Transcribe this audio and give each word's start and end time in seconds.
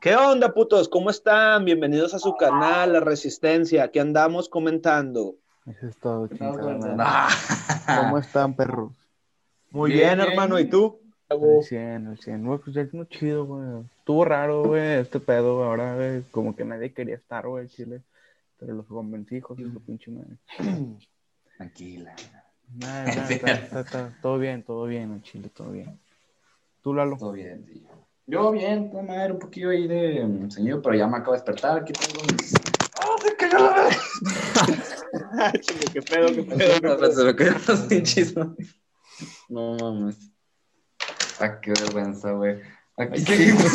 ¿Qué 0.00 0.16
onda, 0.16 0.54
putos? 0.54 0.88
¿Cómo 0.88 1.10
están? 1.10 1.64
Bienvenidos 1.64 2.14
a 2.14 2.18
su 2.18 2.36
canal, 2.36 2.92
La 2.94 3.00
Resistencia. 3.00 3.84
Aquí 3.84 3.98
andamos 3.98 4.48
comentando. 4.48 5.36
Eso 5.66 5.86
es 5.88 5.96
todo, 5.98 6.26
chingada. 6.28 7.28
¿Cómo 7.86 8.18
están, 8.18 8.54
perros? 8.54 8.92
Muy 9.70 9.92
Bien, 9.92 10.20
hermano. 10.20 10.58
¿Y 10.58 10.68
tú? 10.70 11.00
Al 11.28 11.38
100, 11.62 12.06
al 12.08 12.18
100. 12.18 12.44
Güey, 12.46 12.58
pues 12.58 12.74
ya 12.74 12.82
es 12.82 12.94
muy 12.94 13.06
chido, 13.08 13.44
güey. 13.44 13.84
Estuvo 13.98 14.24
raro, 14.24 14.64
güey, 14.64 15.00
este 15.00 15.20
pedo. 15.20 15.62
Ahora, 15.64 15.94
güey, 15.94 16.22
como 16.30 16.56
que 16.56 16.64
nadie 16.64 16.92
quería 16.92 17.16
estar, 17.16 17.46
güey, 17.46 17.68
Chile. 17.68 18.00
Pero 18.58 18.74
los 18.74 18.86
convencí, 18.86 19.36
hijos 19.36 19.58
de 19.58 19.70
su 19.70 19.80
pinche 19.80 20.10
madre. 20.10 20.36
Tranquila. 21.58 22.14
Nada, 22.74 23.04
nada, 23.04 23.28
está, 23.30 23.52
está- 23.52 23.80
está- 23.80 24.18
todo 24.22 24.38
bien, 24.38 24.62
todo 24.62 24.86
bien, 24.86 25.12
en 25.12 25.22
Chile, 25.22 25.50
todo 25.54 25.70
bien. 25.70 26.00
¿Tú, 26.82 26.94
Lalo? 26.94 27.16
Todo 27.18 27.32
bien, 27.32 27.66
sí. 27.66 27.86
Yo 28.30 28.52
bien, 28.52 28.90
toda 28.90 29.02
madre, 29.02 29.32
un 29.32 29.40
poquillo 29.40 29.70
ahí 29.70 29.88
de 29.88 30.24
mm, 30.24 30.50
señor, 30.52 30.80
pero 30.82 30.94
ya 30.94 31.08
me 31.08 31.16
acabo 31.16 31.32
de 31.32 31.38
despertar. 31.38 31.78
Aquí 31.78 31.92
tengo 31.92 32.22
mis. 32.30 32.54
¡Ah, 33.00 33.16
se 33.20 33.34
cayó 33.34 33.58
la! 33.58 35.52
Chile, 35.60 35.84
¿Qué 35.92 36.00
pedo? 36.00 36.28
¿Qué 36.28 36.44
pedo? 36.44 36.74
No, 36.74 36.96
pero 36.96 37.10
se 37.16 37.24
me 37.24 37.34
cayeron 37.34 37.60
los 37.66 37.80
pinches. 37.80 38.36
¿no? 38.36 38.54
Mames. 39.48 40.30
Ah, 41.40 41.60
qué 41.60 41.72
vergüenza, 41.72 42.30
güey. 42.30 42.60
Aquí 42.96 43.20
seguimos. 43.20 43.64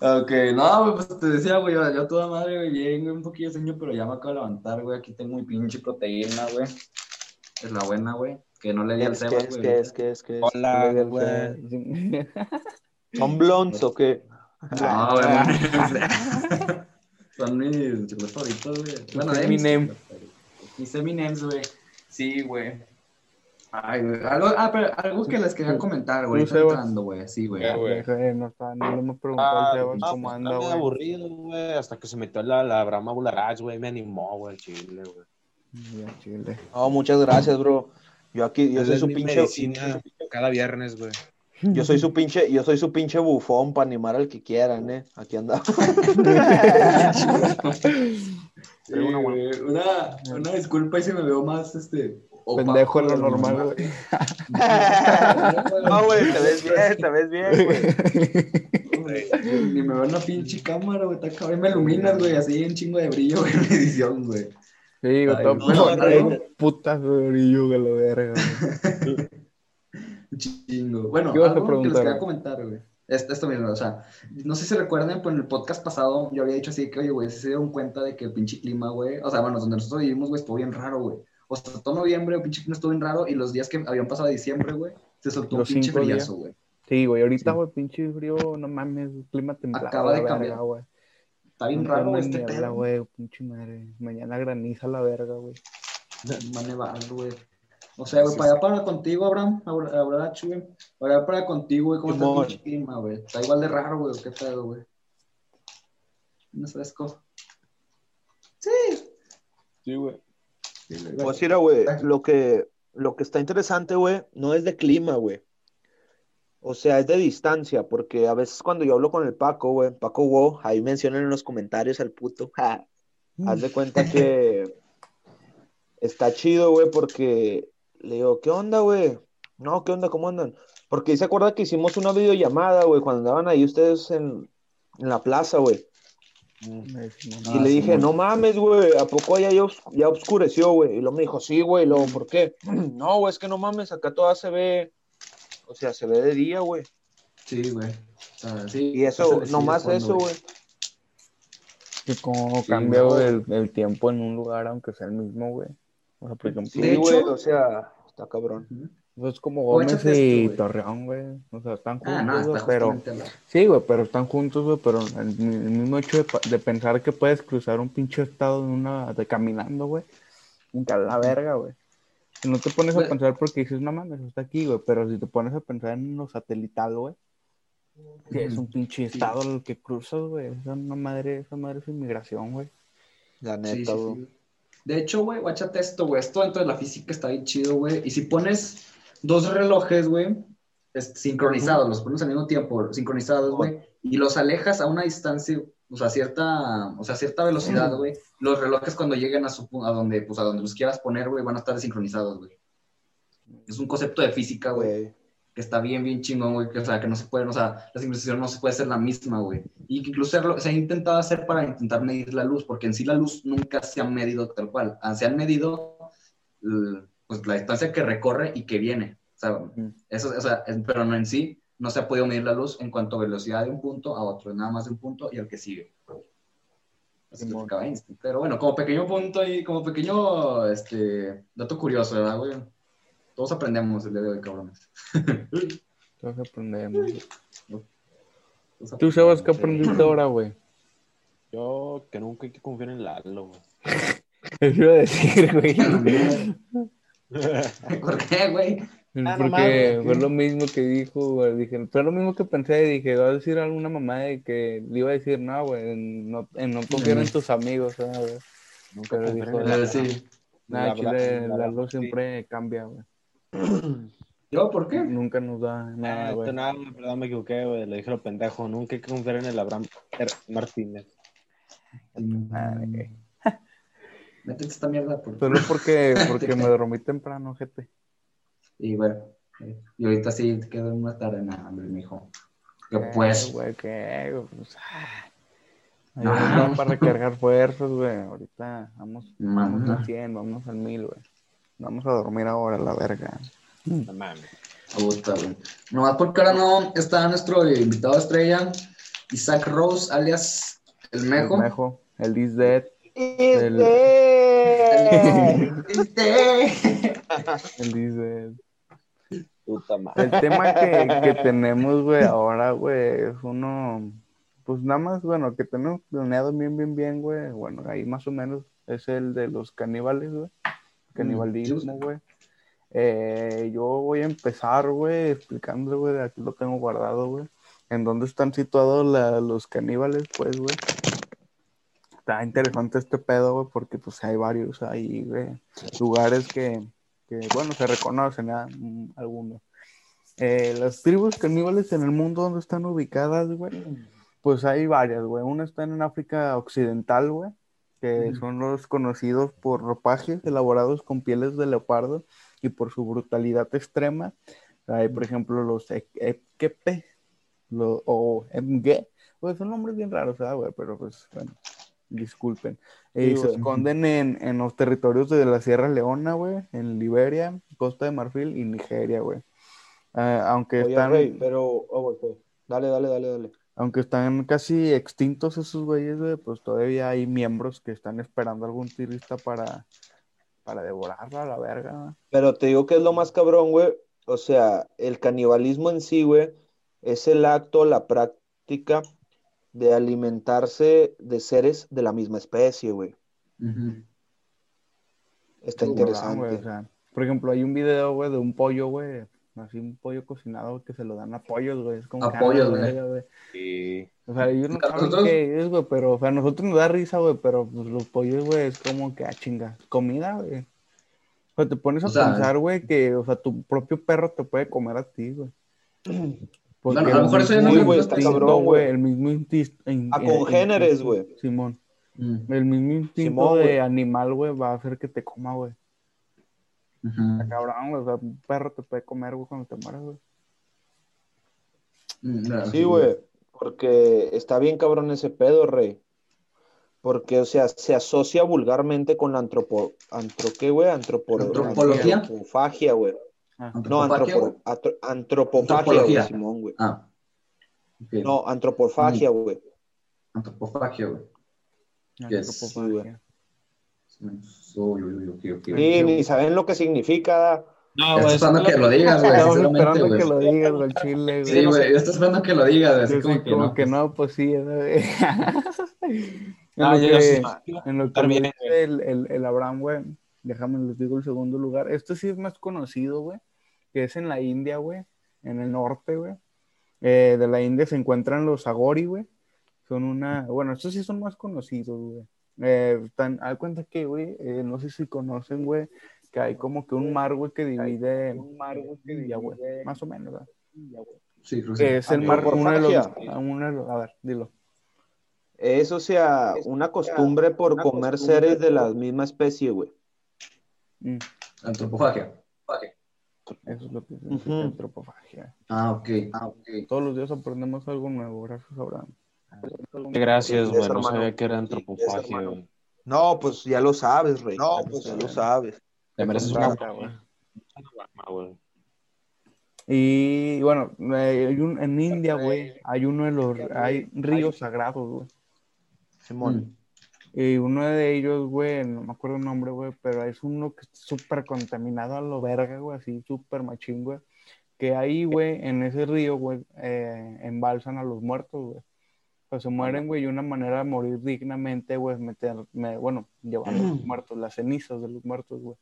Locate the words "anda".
30.36-30.50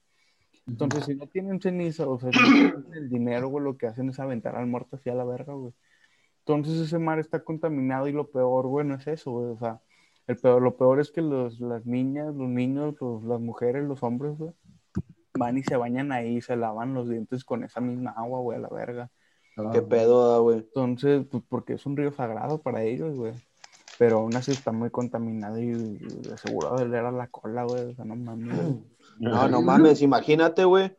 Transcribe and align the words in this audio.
Entonces, 0.66 1.04
si 1.04 1.14
no 1.14 1.26
tienen 1.28 1.60
ceniza, 1.60 2.08
o 2.08 2.18
sea, 2.18 2.32
si 2.32 2.38
no 2.40 2.52
tienen 2.52 2.94
el 2.94 3.08
dinero, 3.08 3.48
güey, 3.48 3.64
lo 3.64 3.76
que 3.76 3.86
hacen 3.86 4.08
es 4.10 4.18
aventar 4.20 4.56
al 4.56 4.66
muerto 4.66 4.96
hacia 4.96 5.14
la 5.14 5.24
verga, 5.24 5.54
güey. 5.54 5.72
Entonces, 6.40 6.80
ese 6.80 6.98
mar 6.98 7.18
está 7.18 7.42
contaminado 7.44 8.08
y 8.08 8.12
lo 8.12 8.30
peor, 8.30 8.66
güey, 8.68 8.86
no 8.86 8.94
es 8.96 9.06
eso, 9.06 9.30
güey. 9.32 9.52
O 9.52 9.58
sea, 9.58 9.80
el 10.26 10.36
peor, 10.36 10.62
lo 10.62 10.76
peor 10.76 11.00
es 11.00 11.10
que 11.10 11.22
los, 11.22 11.60
las 11.60 11.86
niñas, 11.86 12.34
los 12.34 12.48
niños, 12.48 12.94
los- 13.00 13.22
las 13.24 13.40
mujeres, 13.40 13.84
los 13.84 14.02
hombres, 14.02 14.36
güey, 14.38 14.52
van 15.38 15.58
y 15.58 15.62
se 15.62 15.76
bañan 15.76 16.12
ahí, 16.12 16.40
se 16.40 16.56
lavan 16.56 16.94
los 16.94 17.08
dientes 17.08 17.44
con 17.44 17.62
esa 17.64 17.80
misma 17.80 18.10
agua, 18.16 18.40
güey, 18.40 18.58
a 18.58 18.60
la 18.62 18.68
verga. 18.68 19.10
¿Qué 19.72 19.80
pedo, 19.82 20.32
da, 20.32 20.38
güey? 20.38 20.58
Entonces, 20.58 21.26
pues, 21.30 21.42
porque 21.48 21.74
es 21.74 21.86
un 21.86 21.96
río 21.96 22.12
sagrado 22.12 22.60
para 22.60 22.82
ellos, 22.82 23.16
güey. 23.16 23.32
Pero 23.98 24.18
aún 24.18 24.36
así 24.36 24.50
está 24.52 24.70
muy 24.72 24.90
contaminado 24.90 25.58
y, 25.58 25.68
y 25.70 25.96
de 25.98 26.36
seguro 26.36 26.76
de 26.76 26.98
a 26.98 27.10
la 27.10 27.28
cola, 27.28 27.64
güey. 27.64 27.84
O 27.92 27.94
sea, 27.94 28.04
no 28.04 28.16
mames. 28.16 28.54
güey. 28.54 28.76
No, 29.18 29.48
no 29.48 29.62
mames, 29.62 30.02
imagínate, 30.02 30.64
güey. 30.64 30.94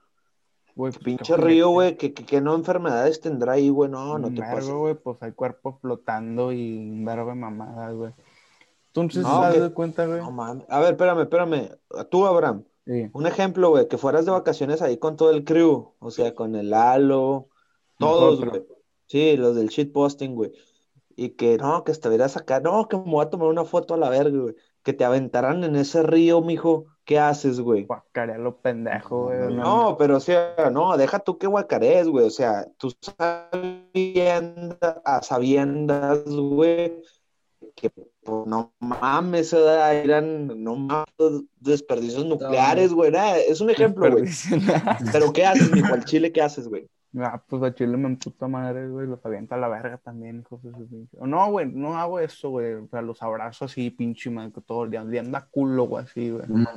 Güey, 0.76 0.92
pues, 0.92 0.98
Pinche 1.04 1.36
qué 1.36 1.38
río, 1.42 1.70
güey, 1.70 1.98
que, 1.98 2.14
que, 2.14 2.26
que 2.26 2.42
no 2.42 2.56
enfermedades 2.56 3.22
tendrá 3.22 3.54
ahí, 3.54 3.70
güey. 3.70 3.90
No, 3.92 4.18
no 4.18 4.30
te 4.34 4.42
pases. 4.42 4.70
güey, 4.70 4.96
pues 4.96 5.22
hay 5.22 5.34
cuerpos 5.34 5.80
flotando 5.82 6.52
y 6.52 6.78
un 6.90 7.06
vergo 7.06 7.30
de 7.30 7.36
mamadas, 7.36 7.94
güey. 7.94 8.14
Entonces, 9.02 9.24
No, 9.24 9.48
¿te 9.48 9.54
que- 9.56 9.60
das 9.62 9.72
cuenta, 9.72 10.06
güey? 10.06 10.20
No 10.20 10.32
mames. 10.32 10.66
A 10.70 10.80
ver, 10.80 10.92
espérame, 10.94 11.22
espérame. 11.22 11.70
Tú, 12.10 12.26
Abraham, 12.26 12.64
Sí. 12.86 13.10
un 13.14 13.28
ejemplo, 13.28 13.70
güey, 13.70 13.88
que 13.88 13.98
fueras 13.98 14.26
de 14.26 14.32
vacaciones 14.32 14.82
ahí 14.82 14.98
con 14.98 15.16
todo 15.18 15.32
el 15.32 15.44
crew, 15.44 15.94
o 16.00 16.12
sea, 16.12 16.34
con 16.34 16.56
el 16.56 16.74
Halo, 16.74 17.48
todos, 18.00 18.44
güey. 18.44 18.64
Sí, 19.08 19.38
los 19.38 19.56
del 19.56 19.70
shitposting, 19.70 20.36
güey. 20.36 20.52
Y 21.16 21.30
que 21.30 21.58
no, 21.58 21.84
que 21.84 21.92
estuvieras 21.92 22.38
acá, 22.38 22.60
no, 22.60 22.88
que 22.88 22.98
me 22.98 23.04
voy 23.04 23.26
a 23.26 23.30
tomar 23.30 23.48
una 23.48 23.66
foto 23.66 23.94
a 23.94 23.98
la 23.98 24.10
verga, 24.10 24.38
güey. 24.40 24.56
Que 24.84 24.94
te 24.94 25.06
aventaran 25.06 25.64
en 25.64 25.76
ese 25.76 26.04
río, 26.04 26.42
mijo. 26.42 26.86
¿Qué 27.06 27.20
haces, 27.20 27.62
güey? 27.62 27.86
Guacarea 27.86 28.38
lo 28.38 28.58
pendejo, 28.58 29.26
güey. 29.26 29.54
No, 29.54 29.96
pero 29.98 30.18
o 30.18 30.20
sea, 30.20 30.56
no, 30.72 30.98
deja 30.98 31.20
tú 31.20 31.38
que 31.38 31.48
guacarees, 31.48 32.08
güey. 32.10 32.26
O 32.26 32.30
sea, 32.30 32.68
tú 32.78 32.92
sabiendas, 33.02 34.78
a 35.06 35.22
sabiendas, 35.22 36.26
güey, 36.26 37.02
que 37.76 37.90
pues, 38.28 38.46
no 38.46 38.74
mames, 38.82 39.54
eran, 39.54 40.62
no 40.62 40.76
mames, 40.76 41.46
desperdicios 41.62 42.26
nucleares, 42.26 42.92
güey. 42.92 43.14
Es 43.48 43.62
un 43.62 43.70
ejemplo, 43.70 44.12
güey. 44.12 44.26
Pero 45.14 45.32
¿qué 45.32 45.46
haces, 45.46 45.72
mijo? 45.72 45.94
Al 45.94 46.04
chile, 46.04 46.34
¿qué 46.34 46.42
haces, 46.42 46.68
güey? 46.68 46.90
Ah, 47.18 47.42
pues 47.48 47.64
a 47.64 47.74
Chile 47.74 47.96
me 47.96 48.14
puta 48.18 48.50
madre, 48.50 48.90
güey, 48.90 49.08
los 49.08 49.26
avienta 49.26 49.56
a 49.56 49.58
la 49.58 49.70
verga 49.70 49.98
también, 49.98 50.42
hijos 50.42 50.62
de 50.62 50.72
su 50.72 50.86
pinche. 50.90 51.18
No, 51.22 51.50
güey, 51.50 51.72
no 51.72 51.98
hago 51.98 52.20
eso, 52.20 52.50
güey. 52.50 52.74
O 52.74 52.88
sea, 52.90 53.02
los 53.02 53.24
abrazo 53.24 53.64
así, 53.64 53.90
pinche 53.92 54.30
madre, 54.30 54.52
que 54.52 54.60
todo 54.60 54.84
el 54.84 54.92
día, 54.92 55.06
le 55.06 55.20
anda 55.20 55.48
culo, 55.50 55.86
güey, 55.86 56.04
así, 56.04 56.30
güey. 56.30 56.46
Mm. 56.46 56.68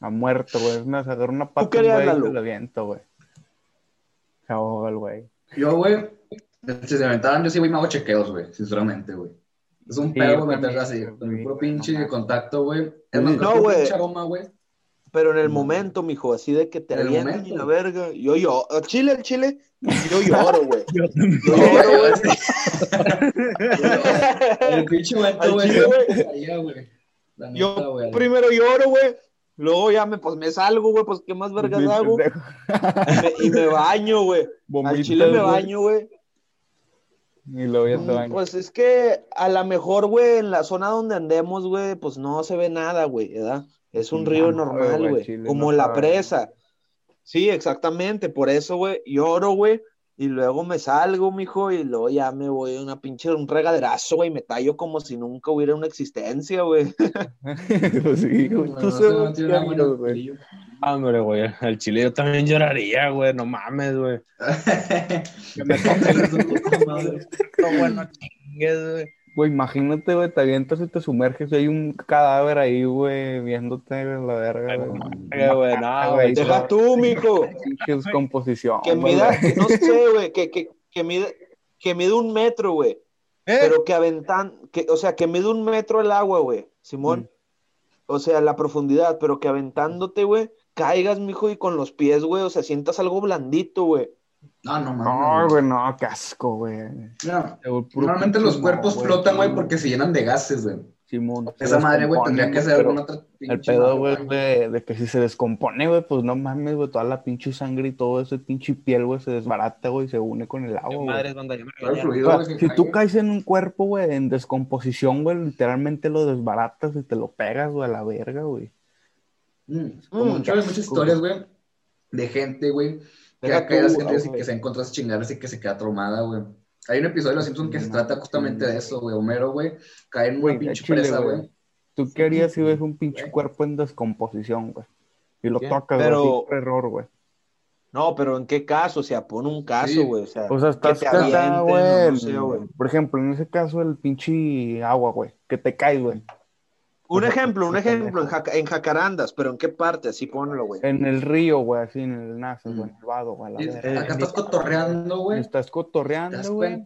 A 0.00 0.10
muerto, 0.10 0.58
güey. 0.60 0.76
Es 0.76 0.86
más, 0.86 1.08
agarro 1.08 1.32
una 1.32 1.50
pata, 1.50 1.80
güey, 1.80 1.88
y 1.88 2.32
lo 2.32 2.38
aviento, 2.38 2.84
güey. 2.84 3.00
Se 4.46 4.52
ahoga 4.52 4.90
el 4.90 4.96
güey. 4.98 5.24
Yo, 5.56 5.74
güey, 5.74 6.10
si 6.84 6.98
se 6.98 7.04
aventaran, 7.04 7.42
yo 7.42 7.48
sí, 7.48 7.58
güey, 7.58 7.70
me 7.70 7.78
hago 7.78 7.88
chequeos, 7.88 8.30
güey, 8.30 8.52
sinceramente, 8.52 9.14
güey. 9.14 9.30
Es 9.90 9.98
un 9.98 10.14
Sí, 10.14 10.20
pedo 10.20 10.46
también, 10.46 10.78
así, 10.78 11.04
con 11.18 11.42
puro 11.42 11.58
pinche 11.58 12.06
contacto, 12.06 12.62
güey. 12.62 12.92
Es 13.10 13.20
más, 13.20 13.36
No, 13.36 13.60
güey. 13.60 13.76
pinche 13.78 13.92
aroma, 13.94 14.22
güey. 14.22 14.42
Pero 15.12 15.32
en 15.32 15.38
el 15.38 15.48
Mm. 15.48 15.52
momento, 15.52 16.02
mijo, 16.04 16.32
así 16.32 16.52
de 16.52 16.70
que 16.70 16.80
te 16.80 16.94
En 16.94 17.00
el 17.00 17.06
avientan 17.08 17.44
y 17.44 17.50
la 17.56 17.64
verga. 17.64 18.12
Yo, 18.12 18.36
yo, 18.36 18.64
al 18.70 18.82
chile, 18.82 19.10
al 19.10 19.22
chile, 19.22 19.58
yo 19.80 20.22
lloro, 20.22 20.64
güey. 20.66 20.84
Yo 20.94 21.02
lloro, 21.16 21.90
güey. 21.98 22.12
El 24.70 24.84
pinche 24.84 25.16
momento, 25.16 25.52
güey, 25.54 25.68
chile, 25.68 26.88
yo 27.54 27.96
primero 28.12 28.50
lloro, 28.50 28.90
güey. 28.90 29.16
Luego 29.56 29.90
ya 29.90 30.06
me, 30.06 30.18
pues 30.18 30.36
me 30.36 30.50
salgo, 30.50 30.90
güey, 30.92 31.04
pues 31.04 31.20
qué 31.26 31.34
más 31.34 31.52
vergas 31.52 31.80
Sí, 31.80 31.86
hago. 31.90 32.16
Y 33.40 33.50
me, 33.50 33.66
baño, 33.66 34.22
güey. 34.22 34.48
Al 34.84 35.02
chile 35.02 35.26
me 35.26 35.38
baño, 35.38 35.80
güey. 35.80 36.08
Y 37.46 37.64
luego 37.64 37.88
ya 37.88 37.96
te 37.96 38.28
Mm. 38.28 38.32
Pues 38.32 38.54
es 38.54 38.70
que 38.70 39.24
a 39.34 39.48
lo 39.48 39.64
mejor, 39.64 40.06
güey, 40.06 40.38
en 40.38 40.50
la 40.50 40.62
zona 40.64 40.88
donde 40.88 41.14
andemos, 41.16 41.66
güey, 41.66 41.94
pues 41.96 42.18
no 42.18 42.42
se 42.44 42.56
ve 42.56 42.68
nada, 42.70 43.04
güey, 43.04 43.32
¿verdad? 43.32 43.64
Es 43.92 44.12
un 44.12 44.24
No, 44.24 44.30
río 44.30 44.52
no, 44.52 44.66
normal, 44.66 45.08
güey, 45.08 45.44
como 45.46 45.72
no 45.72 45.72
la 45.72 45.84
sabe. 45.84 45.96
presa. 46.00 46.52
Sí, 47.22 47.48
exactamente, 47.50 48.28
por 48.28 48.50
eso, 48.50 48.76
güey, 48.76 49.02
lloro, 49.06 49.52
güey, 49.52 49.82
y 50.16 50.28
luego 50.28 50.64
me 50.64 50.78
salgo, 50.78 51.32
mijo, 51.32 51.70
y 51.70 51.84
luego 51.84 52.08
ya 52.10 52.30
me 52.32 52.48
voy 52.48 52.76
a 52.76 52.82
una 52.82 53.00
pinche, 53.00 53.30
un 53.32 53.48
regaderazo, 53.48 54.16
güey, 54.16 54.30
me 54.30 54.42
tallo 54.42 54.76
como 54.76 55.00
si 55.00 55.16
nunca 55.16 55.50
hubiera 55.50 55.74
una 55.74 55.86
existencia, 55.86 56.62
güey. 56.62 56.94
Pues 58.02 58.20
sí, 58.20 58.48
güey. 58.48 58.70
No, 58.70 58.76
Tú 58.78 58.86
no, 58.86 58.90
sabes 58.90 59.12
no, 59.12 59.32
qué 59.34 60.36
güey. 60.80 60.92
brillo. 60.92 60.96
Hombre, 60.96 61.20
güey, 61.20 61.54
al 61.60 61.78
chile 61.78 62.02
yo 62.02 62.12
también 62.12 62.46
lloraría, 62.46 63.10
güey, 63.10 63.34
no 63.34 63.46
mames, 63.46 63.96
güey. 63.96 64.20
Que 65.54 65.64
me. 65.64 65.76
No, 67.58 67.78
bueno, 67.78 68.08
chingues, 68.10 68.92
güey. 68.92 69.06
Güey, 69.36 69.50
imagínate, 69.50 70.14
güey, 70.14 70.32
te 70.32 70.40
avientas 70.40 70.80
y 70.80 70.88
te 70.88 71.00
sumerges 71.00 71.52
y 71.52 71.54
hay 71.54 71.68
un 71.68 71.92
cadáver 71.92 72.58
ahí, 72.58 72.84
güey, 72.84 73.40
viéndote, 73.40 74.04
güey, 74.04 74.26
la 74.26 74.34
verga, 74.34 74.76
güey. 74.76 75.00
Güey, 75.54 75.76
no, 75.78 76.14
güey. 76.14 76.34
Deja 76.34 76.66
tú, 76.66 76.96
descomposición, 77.86 78.80
que 78.82 78.94
güey. 78.94 79.14
mida, 79.14 79.30
no 79.56 79.68
sé, 79.68 80.08
güey, 80.12 80.32
que, 80.32 80.50
que, 80.50 80.70
que 80.90 81.04
mide, 81.04 81.36
que 81.78 81.94
mide 81.94 82.12
un 82.12 82.32
metro, 82.32 82.72
güey. 82.72 82.98
¿Eh? 83.46 83.58
Pero 83.60 83.84
que 83.84 83.94
aventan, 83.94 84.68
que, 84.72 84.86
o 84.88 84.96
sea, 84.96 85.14
que 85.14 85.26
mide 85.26 85.48
un 85.48 85.64
metro 85.64 86.00
el 86.00 86.10
agua, 86.10 86.40
güey, 86.40 86.68
Simón. 86.82 87.20
Mm. 87.20 87.28
O 88.06 88.18
sea, 88.18 88.40
la 88.40 88.56
profundidad, 88.56 89.18
pero 89.20 89.38
que 89.38 89.48
aventándote, 89.48 90.24
güey, 90.24 90.50
caigas, 90.80 91.18
mijo, 91.20 91.50
y 91.50 91.56
con 91.56 91.76
los 91.76 91.92
pies, 91.92 92.24
güey, 92.24 92.42
o 92.42 92.50
sea, 92.50 92.62
sientas 92.62 92.98
algo 93.00 93.20
blandito, 93.20 93.84
güey. 93.84 94.10
No, 94.62 94.78
no 94.80 94.94
No, 94.94 94.94
mames. 94.94 95.48
güey, 95.48 95.62
no, 95.62 95.96
qué 95.98 96.06
asco, 96.06 96.56
güey. 96.56 96.74
El 96.78 97.86
puro 97.92 98.06
Normalmente 98.06 98.40
los 98.40 98.58
cuerpos 98.58 99.02
flotan, 99.02 99.36
güey, 99.36 99.54
porque 99.54 99.78
se 99.78 99.88
llenan 99.88 100.12
de 100.12 100.24
gases, 100.24 100.64
güey. 100.64 100.76
Simón. 101.06 101.54
Esa 101.58 101.78
madre, 101.80 102.06
güey, 102.06 102.20
tendría 102.22 102.50
que 102.50 102.62
ser 102.62 102.74
alguna 102.76 103.02
otra 103.02 103.26
El 103.46 103.60
pinche 103.60 103.72
pedo, 103.72 103.96
madre, 103.96 104.24
güey, 104.24 104.28
de, 104.28 104.70
de 104.70 104.84
que 104.84 104.94
si 104.94 105.06
se 105.06 105.18
descompone, 105.20 105.88
güey, 105.88 106.06
pues 106.06 106.22
no 106.22 106.36
mames, 106.36 106.76
güey, 106.76 106.90
toda 106.90 107.04
la 107.04 107.24
pinche 107.24 107.52
sangre 107.52 107.88
y 107.88 107.92
todo 107.92 108.20
ese 108.20 108.38
pinche 108.38 108.74
piel, 108.74 109.04
güey, 109.06 109.20
se 109.20 109.32
desbarata, 109.32 109.88
güey, 109.88 110.06
y 110.06 110.08
se 110.08 110.18
une 110.20 110.46
con 110.46 110.64
el 110.64 110.76
agua, 110.78 111.04
madres, 111.04 111.34
banda, 111.34 111.56
ya 111.56 111.64
me 111.64 111.72
el 111.80 111.96
fluido, 111.96 112.44
si 112.58 112.70
tú 112.74 112.90
cae. 112.92 112.92
caes 112.92 113.14
en 113.16 113.30
un 113.30 113.42
cuerpo, 113.42 113.84
güey, 113.86 114.14
en 114.14 114.28
descomposición, 114.28 115.24
güey, 115.24 115.36
literalmente 115.38 116.10
lo 116.10 116.26
desbaratas 116.26 116.94
y 116.96 117.02
te 117.02 117.16
lo 117.16 117.32
pegas, 117.32 117.72
güey, 117.72 117.88
a 117.88 117.92
la 117.92 118.04
verga, 118.04 118.42
güey. 118.42 118.72
Mm, 119.70 119.78
Mm, 119.78 120.00
Como 120.10 120.24
muchas, 120.24 120.78
historias, 120.78 121.18
güey, 121.20 121.46
de 122.10 122.28
gente, 122.28 122.70
güey, 122.70 122.98
que 123.40 123.54
ha 123.54 123.66
caído 123.66 123.88
ríos 123.88 124.26
y 124.26 124.32
que 124.32 124.44
se 124.44 124.50
ha 124.50 124.54
encontrado 124.54 124.82
esas 124.82 124.94
chingaderas 124.94 125.30
y 125.30 125.38
que 125.38 125.48
se 125.48 125.60
queda 125.60 125.76
traumada, 125.76 126.22
güey. 126.22 126.42
Hay 126.88 126.98
un 127.00 127.06
episodio 127.06 127.30
de 127.30 127.36
Los 127.36 127.44
Simpsons 127.44 127.70
que 127.70 127.78
se 127.80 127.86
No, 127.86 127.92
trata 127.92 128.16
justamente 128.16 128.66
de 128.66 128.76
eso, 128.78 129.00
güey. 129.00 129.14
Homero, 129.14 129.52
güey, 129.52 129.74
cae 130.08 130.28
en 130.28 130.34
una 130.34 130.40
Güey, 130.42 130.58
pinche 130.58 130.82
a 130.82 130.86
Chile, 130.86 131.00
presa, 131.02 131.18
güey. 131.20 131.50
¿Tú 131.94 132.10
qué 132.14 132.24
harías 132.24 132.52
si 132.52 132.62
ves 132.62 132.80
un 132.80 132.96
pinche 132.96 133.30
cuerpo 133.30 133.62
en 133.64 133.76
descomposición, 133.76 134.72
güey? 134.72 134.86
Y 135.42 135.48
lo 135.50 135.60
¿Qué? 135.60 135.68
tocas, 135.68 135.98
Pero- 135.98 136.46
así 136.46 136.54
error, 136.56 136.88
güey. 136.88 137.06
No, 137.92 138.14
pero 138.14 138.36
¿en 138.36 138.46
qué 138.46 138.64
caso? 138.64 139.00
O 139.00 139.02
sea, 139.02 139.26
pon 139.26 139.46
un 139.46 139.64
caso, 139.64 139.92
Sí. 139.92 140.02
güey, 140.04 140.22
o 140.22 140.26
sea, 140.26 140.46
O 140.48 140.58
sea, 140.60 140.70
estás 140.70 141.00
güey. 141.00 142.10
no 142.10 142.16
sé, 142.16 142.36
güey. 142.38 142.60
por 142.76 142.86
ejemplo, 142.86 143.20
en 143.20 143.32
ese 143.32 143.48
caso, 143.48 143.82
el 143.82 143.96
pinche 143.96 144.82
agua, 144.82 145.10
güey, 145.12 145.34
que 145.48 145.58
te 145.58 145.76
caes, 145.76 146.00
güey. 146.00 146.22
Un 147.12 147.24
ejemplo, 147.24 147.68
un 147.68 147.76
ejemplo, 147.76 148.06
en, 148.08 148.14
pendejo. 148.14 148.30
Jaca- 148.36 148.54
en 148.54 148.66
Jacarandas, 148.66 149.32
pero 149.32 149.50
¿en 149.50 149.58
qué 149.58 149.68
parte? 149.68 150.08
Así 150.10 150.26
ponlo, 150.26 150.64
güey. 150.64 150.80
En 150.84 151.04
el 151.04 151.22
río, 151.22 151.58
güey, 151.58 151.82
así 151.82 152.00
en 152.00 152.12
el 152.14 152.36
Mm. 152.36 152.76
güey, 152.76 152.88
en 152.90 152.96
el 153.00 153.04
vado, 153.04 153.32
güey, 153.32 153.54
verga. 153.56 154.00
Acá 154.02 154.12
estás 154.12 154.32
cotorreando, 154.32 155.18
güey. 155.18 155.40
Estás 155.40 155.50
¿Te 155.50 155.58
das 155.58 155.70
cotorreando, 155.72 156.52
güey, 156.54 156.84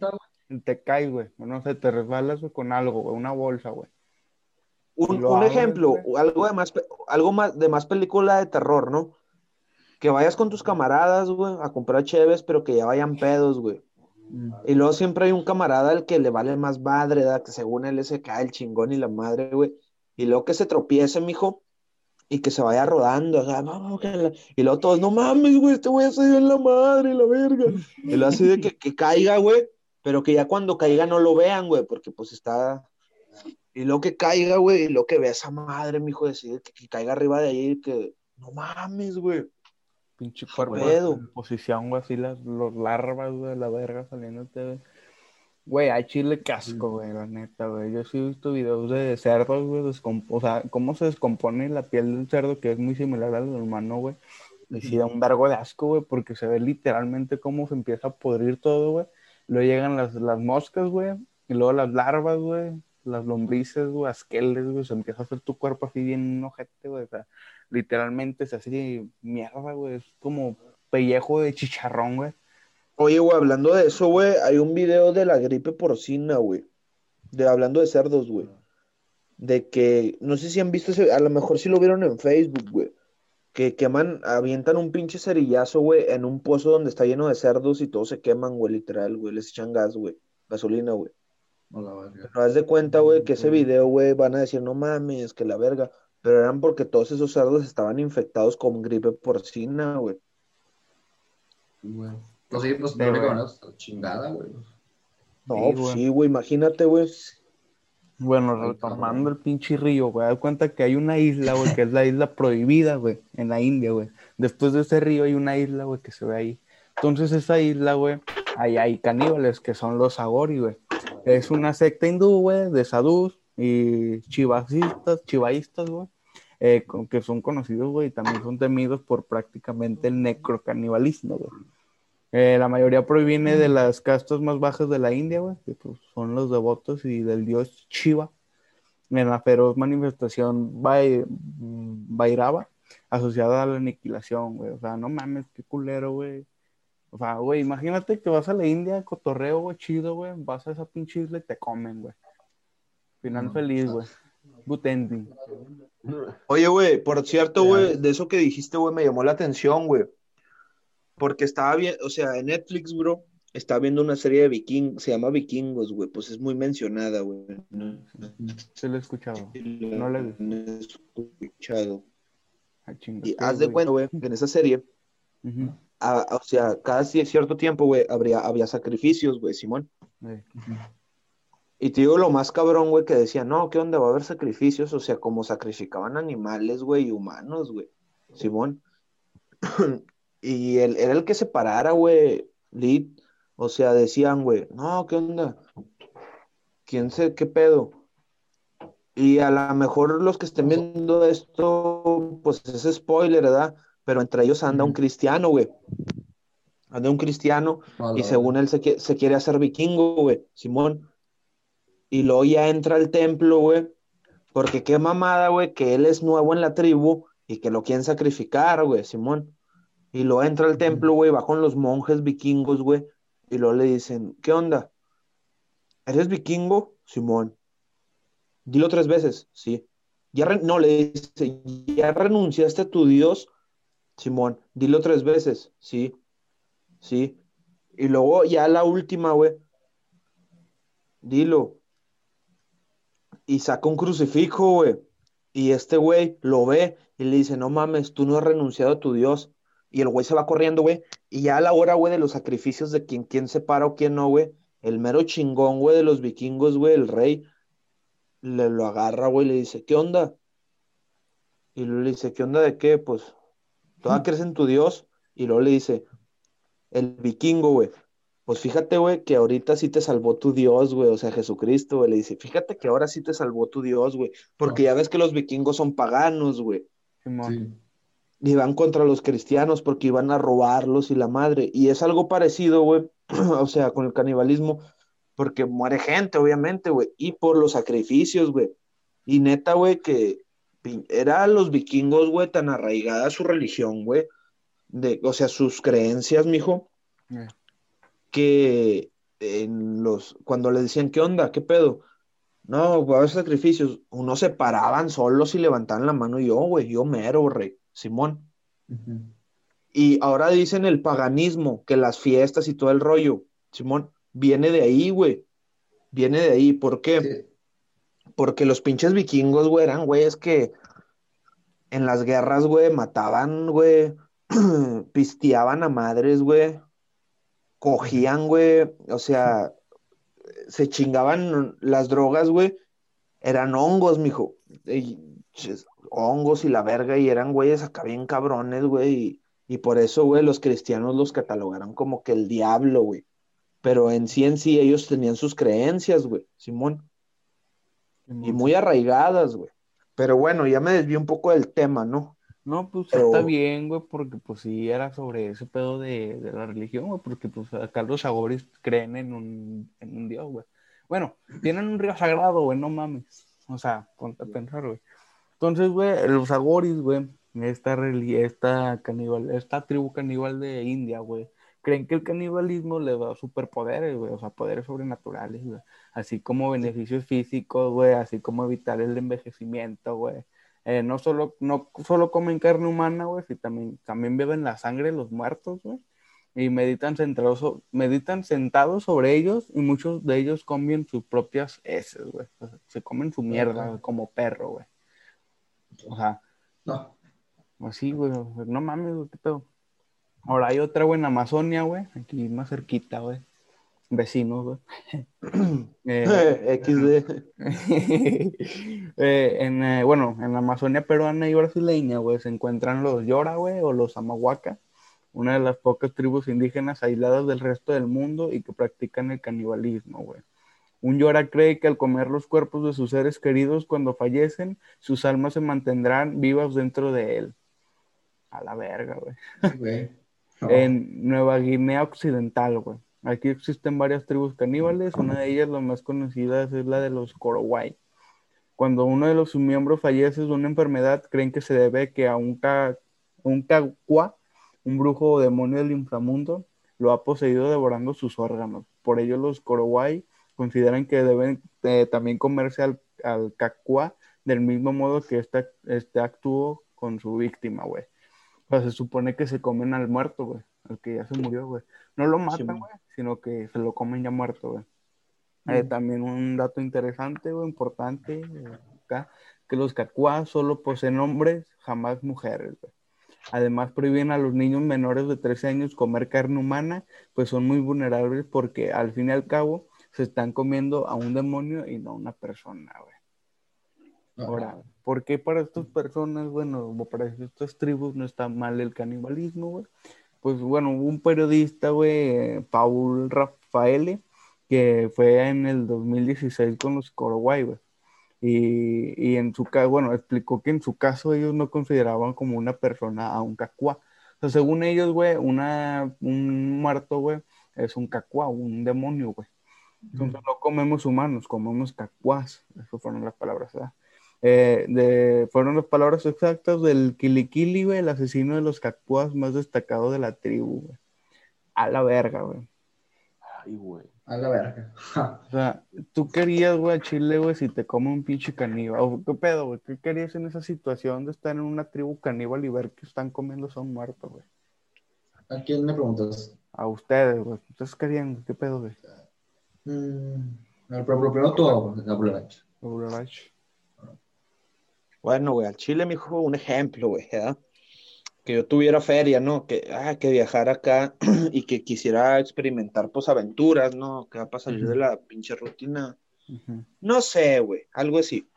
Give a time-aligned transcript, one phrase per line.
[0.63, 1.27] te caes, güey.
[1.37, 3.87] No sé, te resbalas güey, con algo, güey, una bolsa, güey.
[4.95, 6.73] Un, lo un abres, ejemplo, algo de más,
[7.07, 9.11] algo más, de más película de terror, ¿no?
[9.99, 13.83] Que vayas con tus camaradas, güey, a comprar cheves, pero que ya vayan pedos, güey.
[14.65, 17.43] Y luego siempre hay un camarada al que le vale más madre, ¿verdad?
[17.43, 19.75] Que según él se cae el chingón y la madre, güey.
[20.17, 21.63] Y luego que se tropiece, mijo,
[22.29, 25.11] y que se vaya rodando, o sea, no, no, que la- y luego todos, no
[25.11, 27.65] mames, güey, este güey se dio en la madre, la verga.
[28.03, 29.67] Y luego así de que, que caiga, güey,
[30.01, 32.87] pero que ya cuando caiga no lo vean, güey, porque pues está.
[33.73, 36.87] Y luego que caiga, güey, y luego que vea esa madre, mijo, decir que, que
[36.87, 39.45] caiga arriba de ahí, que no mames, güey.
[40.17, 40.75] Pinche cuerpo
[41.15, 44.79] en posición, güey, así las los larvas, güey, la verga saliéndote, güey.
[45.67, 47.91] Güey, hay chile casco, güey, la neta, güey.
[47.91, 49.81] Yo sí he visto videos de cerdos, güey,
[50.29, 53.97] o sea, cómo se descompone la piel del cerdo, que es muy similar al humano,
[53.97, 54.15] güey.
[54.69, 58.09] Y sí da un vergo de asco, güey, porque se ve literalmente cómo se empieza
[58.09, 59.07] a podrir todo, güey.
[59.47, 61.15] Luego llegan las, las moscas, güey,
[61.47, 65.57] y luego las larvas, güey, las lombrices, güey, asqueles, güey, se empieza a hacer tu
[65.57, 67.27] cuerpo así bien ojete, güey, o sea,
[67.69, 70.57] literalmente se hace mierda, güey, es como
[70.91, 72.33] pellejo de chicharrón, güey.
[72.97, 76.65] Oye, güey, hablando de eso, güey, hay un video de la gripe porcina, güey.
[77.31, 78.49] De hablando de cerdos, güey.
[79.37, 82.17] De que, no sé si han visto ese, a lo mejor sí lo vieron en
[82.17, 82.93] Facebook, güey.
[83.51, 87.81] Que queman, avientan un pinche cerillazo, güey, en un pozo donde está lleno de cerdos
[87.81, 89.33] y todos se queman, güey, literal, güey.
[89.33, 90.17] Les echan gas, güey.
[90.47, 91.11] Gasolina, güey.
[91.69, 92.29] No la verga.
[92.33, 95.43] Pero haz de cuenta, güey, que ese video, güey, van a decir, no mames, que
[95.43, 95.91] la verga.
[96.21, 100.17] Pero eran porque todos esos cerdos estaban infectados con gripe porcina, güey.
[101.83, 102.34] Güey.
[102.57, 103.29] Pues sí, pues Sí, la única güey.
[103.35, 104.47] manera es chingada, güey.
[105.45, 105.93] No, Sí, pues güey.
[105.93, 107.07] sí, güey, imagínate, güey.
[108.17, 111.91] Bueno, retomando el pinche río, güey, da cuenta que hay una isla, güey, que es
[111.91, 114.09] la isla prohibida, güey, en la India, güey.
[114.37, 116.59] Después de ese río hay una isla, güey, que se ve ahí.
[116.95, 118.19] Entonces esa isla, güey,
[118.55, 120.77] ahí hay caníbales, que son los agori, güey.
[121.25, 126.07] Es una secta hindú, güey, de sadhus y chivasistas, chivaístas, güey,
[126.61, 131.51] eh, que son conocidos, güey, y también son temidos por prácticamente el necrocanibalismo, güey.
[132.37, 135.97] Eh, la mayoría proviene de las castas más bajas de la India, güey, que pues,
[136.13, 138.29] son los devotos y del dios Shiva,
[139.09, 142.67] en la feroz manifestación Vai- Vairava,
[143.09, 144.71] asociada a la aniquilación, güey.
[144.71, 146.45] O sea, no mames, qué culero, güey.
[147.09, 150.71] O sea, güey, imagínate que vas a la India, cotorreo, güey, chido, güey, vas a
[150.71, 152.13] esa pinche isla y te comen, güey.
[153.21, 154.07] Final No, feliz, güey.
[154.65, 155.29] Good ending.
[156.47, 160.03] Oye, güey, por cierto, güey, de eso que dijiste, güey, me llamó la atención, güey.
[161.17, 165.11] Porque estaba bien, o sea, en Netflix, bro, estaba viendo una serie de vikingos, se
[165.11, 167.45] llama Vikingos, güey, pues es muy mencionada, güey.
[167.69, 167.97] No
[168.73, 169.51] Se lo he escuchado.
[169.53, 172.03] No la he escuchado.
[172.85, 174.83] Ah, chinga, Y ¿qué, haz de cuenta, güey, que en esa serie,
[175.99, 179.89] a- o sea, cada ci- cierto tiempo, güey, habría, había sacrificios, güey, Simón.
[181.79, 183.99] Y te digo lo más cabrón, güey, que decía, no, ¿qué onda?
[183.99, 187.89] Va a haber sacrificios, o sea, como sacrificaban animales, güey, y humanos, güey,
[188.33, 188.81] Simón.
[190.45, 193.19] Y él era el que se parara, güey, Lid,
[193.55, 195.57] o sea, decían, güey, no, ¿qué onda?
[196.85, 197.89] ¿Quién sé qué pedo?
[199.15, 203.73] Y a lo mejor los que estén viendo esto, pues es spoiler, ¿verdad?
[204.03, 205.67] Pero entre ellos anda un cristiano, güey.
[206.91, 207.79] Anda un cristiano
[208.15, 211.09] y según él se, se quiere hacer vikingo, güey, Simón.
[212.11, 213.91] Y luego ya entra al templo, güey,
[214.53, 218.03] porque qué mamada, güey, que él es nuevo en la tribu y que lo quieren
[218.03, 219.54] sacrificar, güey, Simón.
[220.15, 223.05] Y luego entra al templo, güey, va con los monjes vikingos, güey,
[223.49, 224.89] y luego le dicen, ¿qué onda?
[226.05, 226.95] ¿Eres vikingo?
[227.03, 227.57] Simón.
[228.63, 229.85] Dilo tres veces, sí.
[230.31, 233.49] Ya no, le dice, ¿ya renunciaste a tu Dios?
[234.15, 236.15] Simón, dilo tres veces, sí,
[237.01, 237.37] sí.
[237.97, 239.57] Y luego ya la última, güey,
[241.19, 241.81] dilo.
[243.45, 244.95] Y saca un crucifijo, güey.
[245.51, 248.99] Y este güey lo ve y le dice, no mames, tú no has renunciado a
[249.01, 249.51] tu Dios.
[249.95, 251.03] Y el güey se va corriendo, güey.
[251.29, 253.95] Y ya a la hora, güey, de los sacrificios de quién, quién se para o
[253.95, 254.51] quién no, güey.
[254.81, 257.45] El mero chingón, güey, de los vikingos, güey, el rey,
[258.41, 260.35] le lo agarra, güey, y le dice, ¿qué onda?
[261.75, 262.97] Y luego le dice, ¿qué onda de qué?
[262.97, 263.35] Pues,
[264.01, 265.07] ¿todavía crees en tu Dios?
[265.33, 266.03] Y luego le dice,
[266.91, 267.89] el vikingo, güey.
[268.43, 272.09] Pues fíjate, güey, que ahorita sí te salvó tu Dios, güey, o sea, Jesucristo, güey.
[272.09, 274.33] Le dice, fíjate que ahora sí te salvó tu Dios, güey.
[274.57, 276.85] Porque ya ves que los vikingos son paganos, güey.
[277.23, 277.71] Sí.
[278.39, 281.71] Y van contra los cristianos porque iban a robarlos y la madre.
[281.73, 283.09] Y es algo parecido, güey,
[283.59, 284.79] o sea, con el canibalismo,
[285.35, 288.71] porque muere gente, obviamente, güey, y por los sacrificios, güey.
[289.25, 290.43] Y neta, güey, que
[291.09, 294.27] era los vikingos, güey, tan arraigada su religión, güey,
[294.87, 296.89] de, o sea, sus creencias, mijo,
[297.29, 297.47] Eh.
[298.31, 301.51] que en los, cuando le decían, ¿qué onda?
[301.51, 302.01] ¿Qué pedo?
[302.63, 303.99] No, va a haber sacrificios.
[304.09, 306.39] Unos se paraban solos y levantaban la mano.
[306.39, 308.51] Y yo, güey, yo mero, rey, Simón.
[309.91, 314.81] Y ahora dicen el paganismo, que las fiestas y todo el rollo, Simón, viene de
[314.81, 315.45] ahí, güey.
[316.11, 316.73] Viene de ahí.
[316.73, 317.21] ¿Por qué?
[317.21, 318.33] Sí.
[318.35, 320.73] Porque los pinches vikingos, güey, eran güeyes que
[321.89, 324.13] en las guerras, güey, mataban, güey,
[325.13, 326.79] pisteaban a madres, güey,
[327.79, 329.73] cogían, güey, o sea,
[330.67, 332.77] se chingaban las drogas, güey,
[333.39, 334.55] eran hongos, mijo,
[334.85, 335.41] y,
[336.15, 340.23] hongos y la verga, y eran güeyes acá bien cabrones, güey, y, y por eso,
[340.25, 343.25] güey, los cristianos los catalogaron como que el diablo, güey,
[343.81, 347.09] pero en sí en sí ellos tenían sus creencias, güey, Simón
[348.27, 349.69] y muy arraigadas, güey.
[350.15, 352.37] Pero bueno, ya me desvié un poco del tema, ¿no?
[352.63, 356.51] No, pues Pero- está bien, güey, porque pues sí era sobre ese pedo de, de
[356.51, 360.65] la religión, güey, porque pues acá los agoris creen en un, en un dios, güey.
[361.07, 363.45] Bueno, tienen un río sagrado, güey, no mames.
[363.67, 364.99] O sea, ponte a pensar, güey.
[365.55, 371.49] Entonces, güey, los agoris, güey, esta, esta caníbal, esta tribu caníbal de India, güey,
[371.81, 375.79] creen que el canibalismo le da superpoderes, güey, o sea, poderes sobrenaturales, güey.
[376.13, 380.43] Así como beneficios físicos, güey, así como evitar el envejecimiento, güey.
[380.85, 385.11] Eh, no solo, no solo comen carne humana, güey, sino también, también beben la sangre
[385.11, 385.99] de los muertos, güey.
[386.55, 387.15] Y meditan
[387.91, 392.47] meditan sentados sobre ellos y muchos de ellos comen sus propias heces, güey.
[392.59, 394.85] O sea, se comen su mierda como perro, güey.
[396.07, 396.41] O sea,
[396.85, 397.15] No.
[397.79, 398.31] así, güey.
[398.65, 399.65] No mames, güey, qué pedo.
[400.43, 402.07] Ahora hay otra, güey, en Amazonia, güey.
[402.15, 403.41] Aquí más cerquita, güey.
[404.09, 404.77] Vecinos, güey.
[406.05, 407.43] Eh, XD.
[409.17, 413.55] Eh, en, eh, bueno, en la Amazonia peruana y brasileña, güey, se encuentran los Yora,
[413.55, 414.79] güey, o los Amahuaca,
[415.33, 419.41] una de las pocas tribus indígenas aisladas del resto del mundo y que practican el
[419.41, 420.41] canibalismo, güey.
[421.05, 425.25] Un Yora cree que al comer los cuerpos de sus seres queridos cuando fallecen, sus
[425.25, 427.53] almas se mantendrán vivas dentro de él.
[428.49, 430.09] A la verga, güey
[430.61, 432.97] en Nueva Guinea Occidental, güey.
[433.23, 437.33] Aquí existen varias tribus caníbales, una de ellas, la más conocida, es la de los
[437.33, 437.97] Korowai.
[438.75, 442.35] Cuando uno de los miembros fallece de una enfermedad, creen que se debe que a
[442.35, 442.97] un, ca
[443.41, 443.65] un
[444.83, 446.65] un brujo o demonio del inframundo,
[446.99, 448.85] lo ha poseído devorando sus órganos.
[449.01, 450.23] Por ello, los Korowai
[450.55, 456.19] consideran que deben eh, también comerse al, al cacua del mismo modo que este, este
[456.19, 458.03] actuó con su víctima, güey.
[458.67, 460.61] O sea, se supone que se comen al muerto, güey.
[460.89, 461.83] Al que ya se murió, güey.
[462.15, 464.83] No lo matan, güey, sino que se lo comen ya muerto, güey.
[465.67, 469.29] Eh, también un dato interesante, güey, importante, eh, acá,
[469.67, 472.93] que los cacuás solo poseen hombres, jamás mujeres, güey.
[473.51, 477.79] Además, prohíben a los niños menores de 13 años comer carne humana, pues son muy
[477.79, 482.11] vulnerables porque al fin y al cabo se están comiendo a un demonio y no
[482.11, 484.47] a una persona, güey.
[484.47, 489.69] Ahora, ¿por qué para estas personas, bueno, para estas tribus no está mal el canibalismo,
[489.69, 489.85] güey?
[490.39, 494.21] Pues bueno, hubo un periodista, güey, Paul Rafaele,
[494.69, 497.77] que fue en el 2016 con los Korowai, güey.
[498.41, 502.57] Y, y en su caso, bueno, explicó que en su caso ellos no consideraban como
[502.57, 503.99] una persona a un cacuá.
[504.37, 507.41] O sea, según ellos, güey, una, un muerto, güey,
[507.75, 509.47] es un cacuá, un demonio, güey.
[510.03, 512.65] Entonces no comemos humanos, comemos cacuás.
[512.75, 513.93] Esas fueron las palabras, ¿verdad?
[514.41, 519.53] Eh, de, fueron las palabras exactas del Kilikili, güey, el asesino de los cacuás más
[519.53, 520.97] destacado de la tribu, güey.
[521.73, 522.67] A la verga, güey.
[523.65, 524.05] Ay, güey.
[524.25, 524.93] A la verga.
[525.47, 528.99] O sea, tú querías, güey, a Chile, güey, si te come un pinche caníbal.
[529.01, 529.79] O, ¿Qué pedo, güey?
[529.85, 533.29] ¿Qué querías en esa situación de estar en una tribu caníbal y ver que están
[533.29, 534.43] comiendo a un muerto, güey?
[535.49, 536.57] ¿A quién me preguntas?
[536.71, 537.59] A ustedes, güey.
[537.69, 538.43] ¿Ustedes querían?
[538.43, 538.93] ¿Qué pedo, güey?
[539.85, 542.55] Mm, a primero tú, la Blurach.
[542.81, 543.39] Overwatch.
[545.21, 547.57] Bueno, güey, al Chile, mijo, un ejemplo, güey, ¿verdad?
[548.43, 549.65] Que yo tuviera feria, ¿no?
[549.65, 551.15] Que, ah, que viajara acá
[551.51, 554.27] y que quisiera experimentar, pues, aventuras, ¿no?
[554.29, 556.17] Que va para salir de la pinche rutina.
[557.01, 558.47] No sé, güey, algo así.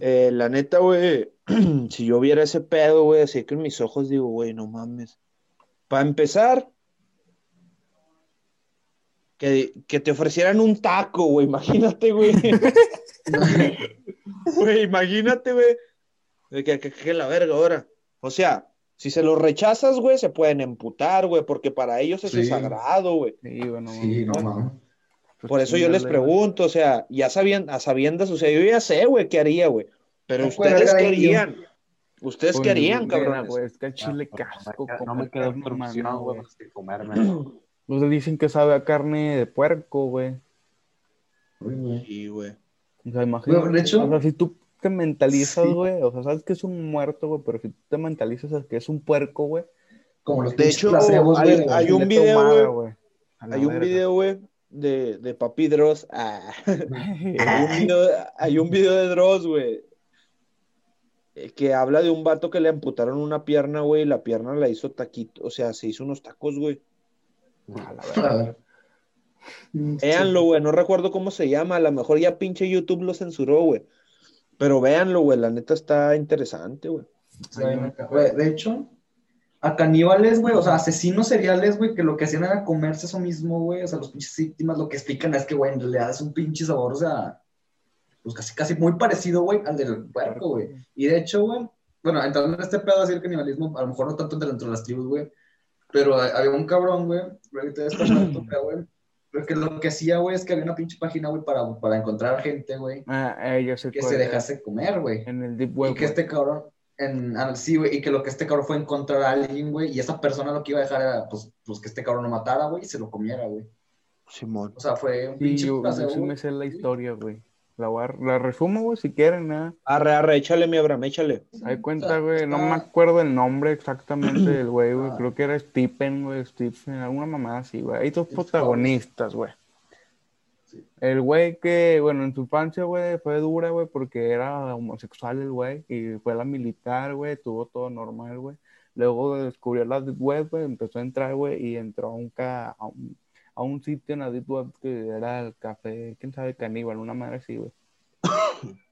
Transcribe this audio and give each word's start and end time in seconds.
Eh, 0.00 0.30
la 0.32 0.48
neta, 0.48 0.78
güey, 0.78 1.32
si 1.90 2.06
yo 2.06 2.18
viera 2.18 2.42
ese 2.42 2.60
pedo, 2.60 3.04
güey, 3.04 3.22
así 3.22 3.44
que 3.44 3.54
en 3.54 3.62
mis 3.62 3.80
ojos 3.80 4.08
digo, 4.08 4.26
güey, 4.26 4.52
no 4.52 4.66
mames. 4.66 5.20
Para 5.86 6.08
empezar, 6.08 6.68
que, 9.38 9.72
que 9.86 10.00
te 10.00 10.10
ofrecieran 10.12 10.60
un 10.60 10.80
taco, 10.80 11.24
güey, 11.26 11.46
imagínate, 11.46 12.12
güey. 12.12 12.32
Güey, 14.56 14.82
imagínate, 14.82 15.52
güey. 15.52 15.76
De 16.50 16.64
Que, 16.64 16.78
que, 16.78 16.90
que 16.92 17.14
la 17.14 17.26
verga 17.26 17.54
ahora. 17.54 17.86
O 18.20 18.30
sea, 18.30 18.68
si 18.96 19.10
se 19.10 19.22
lo 19.22 19.36
rechazas, 19.36 19.98
güey, 19.98 20.18
se 20.18 20.30
pueden 20.30 20.60
emputar, 20.60 21.26
güey, 21.26 21.44
porque 21.44 21.70
para 21.70 22.00
ellos 22.00 22.22
eso 22.24 22.38
es 22.38 22.44
Sí. 22.44 22.50
sagrado, 22.50 23.14
güey. 23.16 23.36
Sí, 23.42 23.60
bueno. 23.68 23.90
Sí, 23.90 24.24
no 24.26 24.42
mames. 24.42 24.72
pues 25.40 25.48
Por 25.48 25.60
eso 25.60 25.76
yo 25.76 25.88
les 25.88 26.04
pregunto, 26.04 26.64
o 26.64 26.68
sea, 26.68 27.06
ya 27.10 27.28
sabían, 27.30 27.68
a 27.70 27.80
sabiendas, 27.80 28.30
o 28.30 28.36
sea, 28.36 28.50
yo 28.50 28.60
ya 28.60 28.80
sé, 28.80 29.04
güey, 29.06 29.28
qué 29.28 29.40
haría, 29.40 29.66
güey. 29.68 29.86
Pero 30.26 30.44
No 30.44 30.48
ustedes 30.50 30.92
harían. 30.94 31.56
Ustedes 32.22 32.54
Pues, 32.56 32.62
qué 32.64 32.70
harían, 32.70 33.04
mira, 33.04 33.18
cabrones. 33.18 33.48
güey, 33.48 33.64
es 33.66 33.76
que 33.76 33.86
al 33.86 33.94
chile 33.94 34.28
No, 34.30 34.36
casco. 34.36 34.86
no 35.04 35.14
me- 35.14 35.30
no 35.34 35.52
me 35.52 35.66
humana, 35.70 35.86
opción, 36.16 36.18
güey, 36.22 36.40
comerme. 36.72 37.14
Pues 37.86 38.08
dicen 38.10 38.38
que 38.38 38.48
sabe 38.48 38.74
a 38.74 38.84
carne 38.84 39.36
de 39.36 39.46
puerco, 39.46 40.06
güey. 40.06 40.36
Sí, 42.06 42.28
güey. 42.28 42.52
O 43.06 43.10
sea, 43.10 43.22
imagínate. 43.22 43.60
Bueno, 43.60 43.74
de 43.74 43.80
hecho- 43.80 44.04
o 44.04 44.08
sea, 44.08 44.20
si 44.20 44.32
tú 44.32 44.56
te 44.80 44.90
mentalizas, 44.90 45.64
Sí. 45.66 45.72
güey, 45.72 46.02
o 46.02 46.10
sea, 46.12 46.22
sabes 46.22 46.42
que 46.42 46.52
es 46.52 46.64
un 46.64 46.90
muerto, 46.90 47.28
güey, 47.28 47.40
pero 47.44 47.58
si 47.60 47.68
tú 47.68 47.76
te 47.88 47.98
mentalizas 47.98 48.52
a 48.52 48.62
que 48.62 48.76
es 48.76 48.88
un 48.88 49.00
puerco, 49.00 49.44
güey. 49.46 49.64
Como 50.22 50.42
los 50.42 50.56
De 50.56 50.68
hecho, 50.68 50.90
placebos, 50.90 51.38
hay- 51.38 51.90
un 51.90 52.08
video, 52.08 52.72
güey. 52.72 52.94
Hay 53.40 53.64
un 53.66 53.78
video, 53.78 54.12
güey, 54.12 54.38
de, 54.70 55.18
de 55.18 55.34
Papi 55.34 55.68
Dross. 55.68 56.06
Ah. 56.10 56.40
Hay 56.66 57.64
un 57.64 57.78
video, 57.78 58.08
hay 58.38 58.58
un 58.58 58.70
video 58.70 58.92
de 58.94 59.08
Dross, 59.08 59.46
güey, 59.46 59.84
eh, 61.34 61.50
que 61.50 61.74
habla 61.74 62.00
de 62.02 62.08
un 62.10 62.24
vato 62.24 62.48
que 62.50 62.60
le 62.60 62.70
amputaron 62.70 63.18
una 63.18 63.44
pierna, 63.44 63.80
güey, 63.82 64.02
y 64.02 64.06
la 64.06 64.22
pierna 64.22 64.54
la 64.54 64.68
hizo 64.70 64.90
taquito, 64.92 65.42
o 65.44 65.50
sea, 65.50 65.74
se 65.74 65.88
hizo 65.88 66.04
unos 66.04 66.22
tacos, 66.22 66.58
güey. 66.58 66.80
La 67.66 68.34
ver. 68.36 68.58
Véanlo, 69.72 70.42
güey, 70.44 70.60
no 70.60 70.72
recuerdo 70.72 71.10
cómo 71.10 71.30
se 71.30 71.48
llama, 71.48 71.76
a 71.76 71.80
lo 71.80 71.92
mejor 71.92 72.18
ya 72.18 72.38
pinche 72.38 72.68
YouTube 72.68 73.02
lo 73.02 73.14
censuró, 73.14 73.62
güey. 73.62 73.86
Pero 74.56 74.80
véanlo, 74.80 75.20
güey, 75.20 75.38
la 75.38 75.50
neta 75.50 75.74
está 75.74 76.16
interesante, 76.16 76.88
güey. 76.88 77.04
Sí, 77.50 77.62
güey, 78.08 78.34
De 78.36 78.48
hecho, 78.48 78.88
a 79.60 79.76
caníbales, 79.76 80.40
güey, 80.40 80.54
o 80.54 80.62
sea, 80.62 80.76
asesinos 80.76 81.28
seriales, 81.28 81.78
güey, 81.78 81.94
que 81.94 82.02
lo 82.02 82.16
que 82.16 82.24
hacían 82.24 82.44
era 82.44 82.64
comerse 82.64 83.06
eso 83.06 83.18
mismo, 83.18 83.60
güey, 83.60 83.82
o 83.82 83.86
sea, 83.86 83.98
los 83.98 84.10
pinches 84.10 84.36
víctimas 84.36 84.78
lo 84.78 84.88
que 84.88 84.96
explican 84.96 85.34
es 85.34 85.44
que, 85.44 85.54
güey, 85.54 85.72
en 85.72 85.80
realidad 85.80 86.10
es 86.10 86.20
un 86.20 86.32
pinche 86.32 86.64
sabor, 86.64 86.92
o 86.92 86.96
sea, 86.96 87.40
pues 88.22 88.34
casi, 88.34 88.54
casi 88.54 88.74
muy 88.76 88.96
parecido, 88.96 89.42
güey, 89.42 89.62
al 89.66 89.76
del 89.76 90.04
puerco, 90.04 90.50
güey. 90.50 90.68
Y 90.94 91.06
de 91.06 91.18
hecho, 91.18 91.42
güey, 91.42 91.68
bueno, 92.02 92.22
entrando 92.22 92.54
en 92.54 92.62
este 92.62 92.78
pedo 92.78 93.02
así 93.02 93.14
el 93.14 93.22
canibalismo, 93.22 93.76
a 93.76 93.82
lo 93.82 93.88
mejor 93.88 94.06
no 94.06 94.16
tanto 94.16 94.36
dentro 94.36 94.66
de 94.66 94.72
las 94.72 94.84
tribus, 94.84 95.06
güey, 95.06 95.32
pero 95.94 96.16
había 96.16 96.50
un 96.50 96.66
cabrón, 96.66 97.06
güey, 97.06 97.20
ahorita 97.54 97.86
es 97.86 97.96
güey, 98.34 98.84
pero 99.30 99.46
que 99.46 99.54
lo 99.54 99.78
que 99.78 99.86
hacía, 99.88 100.18
güey, 100.18 100.34
es 100.34 100.44
que 100.44 100.52
había 100.52 100.64
una 100.64 100.74
pinche 100.74 100.98
página, 100.98 101.28
güey, 101.28 101.44
para, 101.44 101.78
para 101.78 101.96
encontrar 101.98 102.42
gente, 102.42 102.76
güey, 102.76 103.04
Ah, 103.06 103.36
eh, 103.40 103.64
yo 103.64 103.76
sé 103.76 103.92
que 103.92 104.02
se 104.02 104.18
dejase 104.18 104.60
comer, 104.60 105.00
güey. 105.00 105.22
En 105.24 105.44
el 105.44 105.56
Deep 105.56 105.78
Web. 105.78 105.92
Y 105.92 105.94
que 105.94 106.06
este 106.06 106.26
cabrón, 106.26 106.64
en, 106.98 107.36
ah, 107.36 107.54
sí, 107.54 107.76
güey, 107.76 107.96
y 107.96 108.00
que 108.00 108.10
lo 108.10 108.24
que 108.24 108.30
este 108.30 108.44
cabrón 108.44 108.66
fue 108.66 108.76
encontrar 108.76 109.22
a 109.22 109.30
alguien, 109.30 109.70
güey, 109.70 109.92
y 109.92 110.00
esa 110.00 110.20
persona 110.20 110.50
lo 110.50 110.64
que 110.64 110.72
iba 110.72 110.80
a 110.80 110.82
dejar 110.82 111.00
era, 111.00 111.28
pues, 111.28 111.52
pues 111.64 111.78
que 111.78 111.86
este 111.86 112.02
cabrón 112.02 112.24
lo 112.24 112.30
matara, 112.30 112.66
güey, 112.66 112.82
y 112.82 112.86
se 112.86 112.98
lo 112.98 113.08
comiera, 113.08 113.46
güey. 113.46 113.64
Simón. 114.28 114.72
O 114.74 114.80
sea, 114.80 114.96
fue 114.96 115.28
un 115.28 115.38
Sí, 115.38 115.44
pinche 115.44 115.66
yo, 115.68 115.76
yo 115.76 115.82
paseo, 115.82 116.10
sí 116.10 116.20
me 116.20 116.36
sé 116.36 116.50
la 116.50 116.64
historia, 116.66 117.12
güey. 117.12 117.40
La, 117.76 117.88
voy 117.88 118.04
a- 118.04 118.14
la 118.20 118.38
resumo, 118.38 118.82
güey, 118.82 118.96
si 118.96 119.12
quieren, 119.12 119.48
nada. 119.48 119.74
Arre, 119.84 120.12
arre, 120.12 120.36
échale 120.36 120.66
mi 120.68 120.76
Abraham, 120.76 121.04
échale. 121.04 121.42
Hay 121.64 121.78
cuenta, 121.80 122.18
güey, 122.20 122.46
no 122.46 122.58
me 122.58 122.70
acuerdo 122.72 123.20
el 123.20 123.34
nombre 123.34 123.72
exactamente 123.72 124.48
del 124.50 124.68
güey, 124.70 124.94
güey. 124.94 125.10
Ah. 125.10 125.14
Creo 125.18 125.34
que 125.34 125.42
era 125.42 125.58
Stephen, 125.58 126.24
güey, 126.24 126.44
Stephen, 126.46 126.94
alguna 126.94 127.26
mamada 127.26 127.58
así, 127.58 127.80
güey. 127.80 128.00
Hay 128.02 128.10
dos 128.10 128.28
protagonistas, 128.28 129.34
güey. 129.34 129.50
El 131.00 131.20
güey 131.20 131.58
que, 131.60 131.98
bueno, 132.00 132.24
en 132.24 132.34
su 132.34 132.42
infancia, 132.42 132.84
güey, 132.84 133.18
fue 133.18 133.38
dura, 133.40 133.70
güey, 133.70 133.86
porque 133.86 134.30
era 134.30 134.74
homosexual 134.74 135.40
el 135.40 135.50
güey. 135.50 135.84
Y 135.88 136.18
fue 136.18 136.32
a 136.32 136.36
la 136.36 136.44
militar, 136.44 137.14
güey, 137.14 137.36
tuvo 137.36 137.66
todo 137.66 137.90
normal, 137.90 138.38
güey. 138.38 138.56
Luego 138.96 139.36
descubrió 139.36 139.84
la 139.84 139.98
Web, 139.98 140.48
güey, 140.50 140.64
empezó 140.64 140.98
a 140.98 141.02
entrar, 141.02 141.34
güey, 141.34 141.64
y 141.64 141.76
entró 141.76 142.08
a 142.08 142.14
un, 142.14 142.28
ca- 142.30 142.76
a 142.78 142.86
un, 142.86 143.16
a 143.54 143.62
un 143.62 143.82
sitio 143.82 144.14
en 144.14 144.20
la 144.20 144.30
Deep 144.30 144.50
Web 144.50 144.72
que 144.80 145.08
era 145.08 145.40
el 145.40 145.54
café, 145.56 146.16
quién 146.18 146.32
sabe, 146.32 146.54
caníbal, 146.54 146.98
una 146.98 147.14
madre 147.14 147.36
así, 147.36 147.56
güey. 147.56 147.72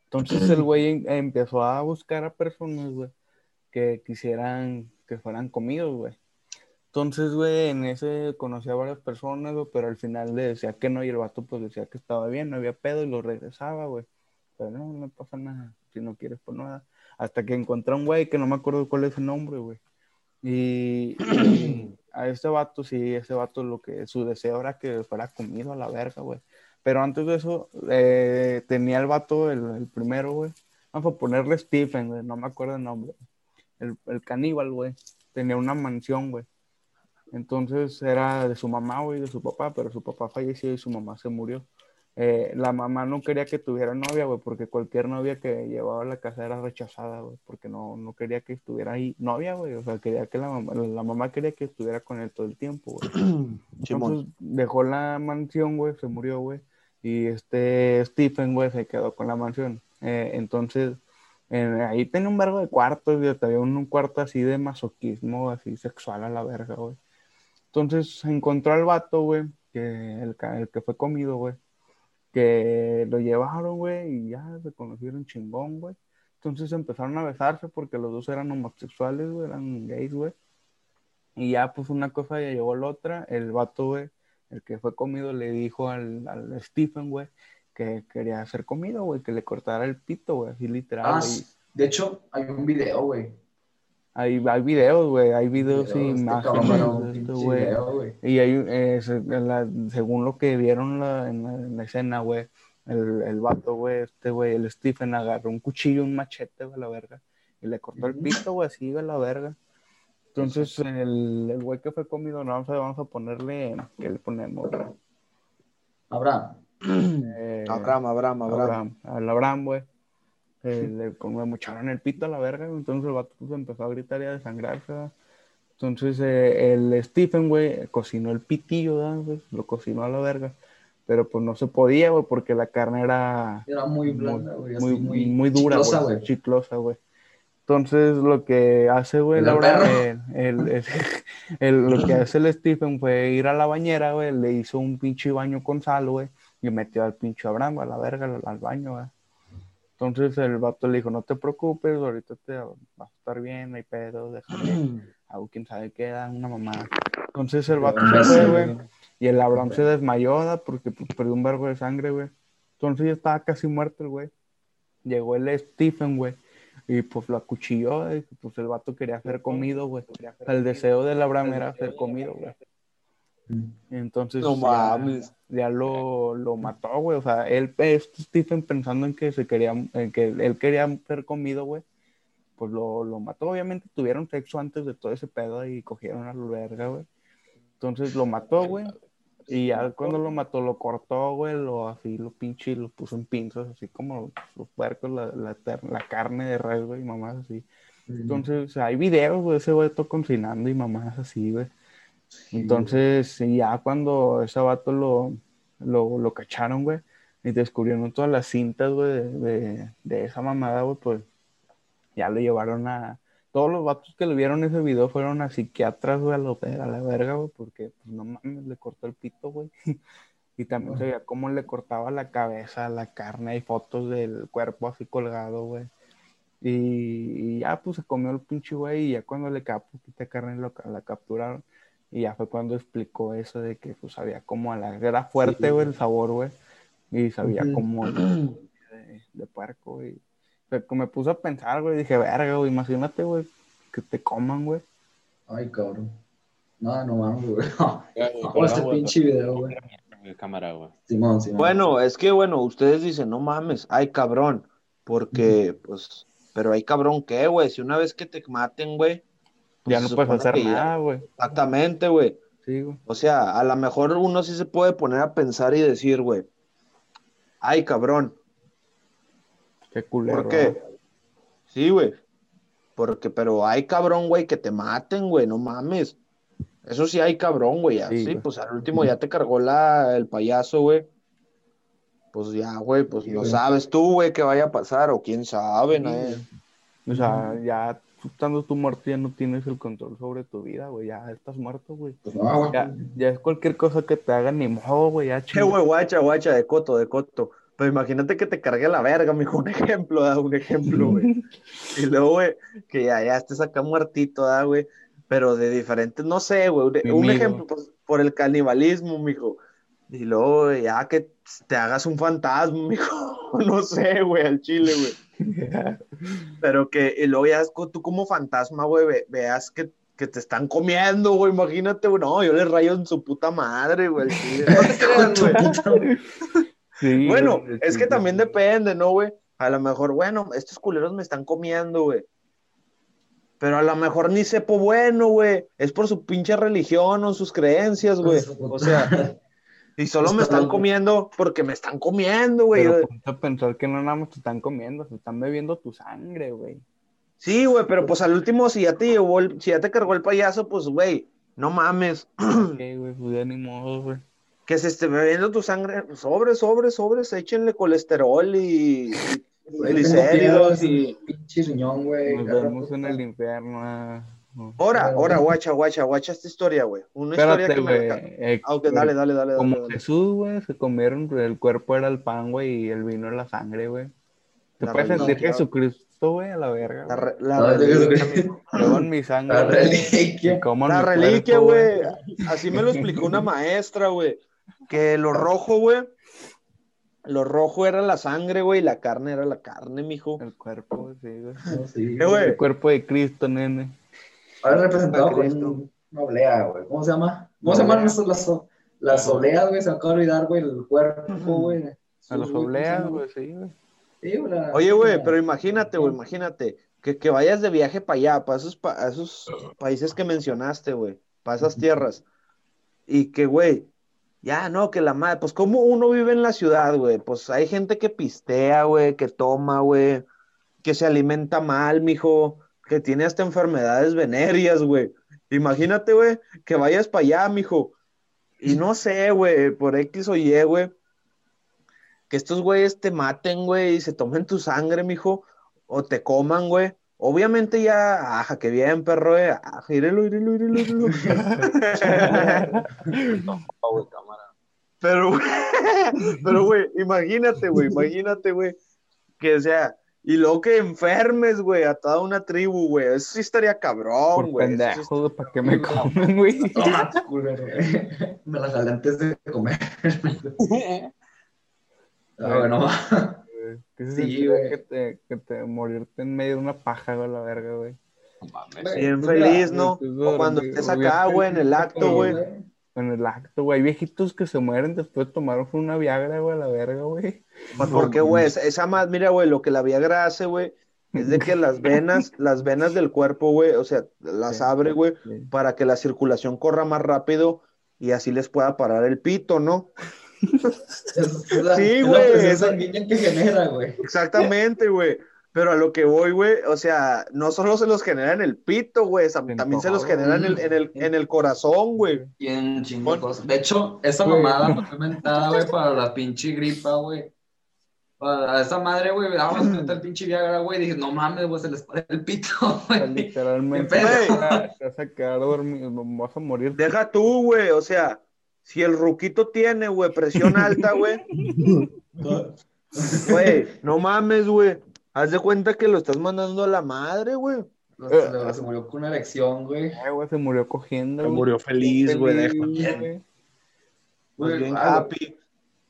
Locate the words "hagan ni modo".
294.33-295.09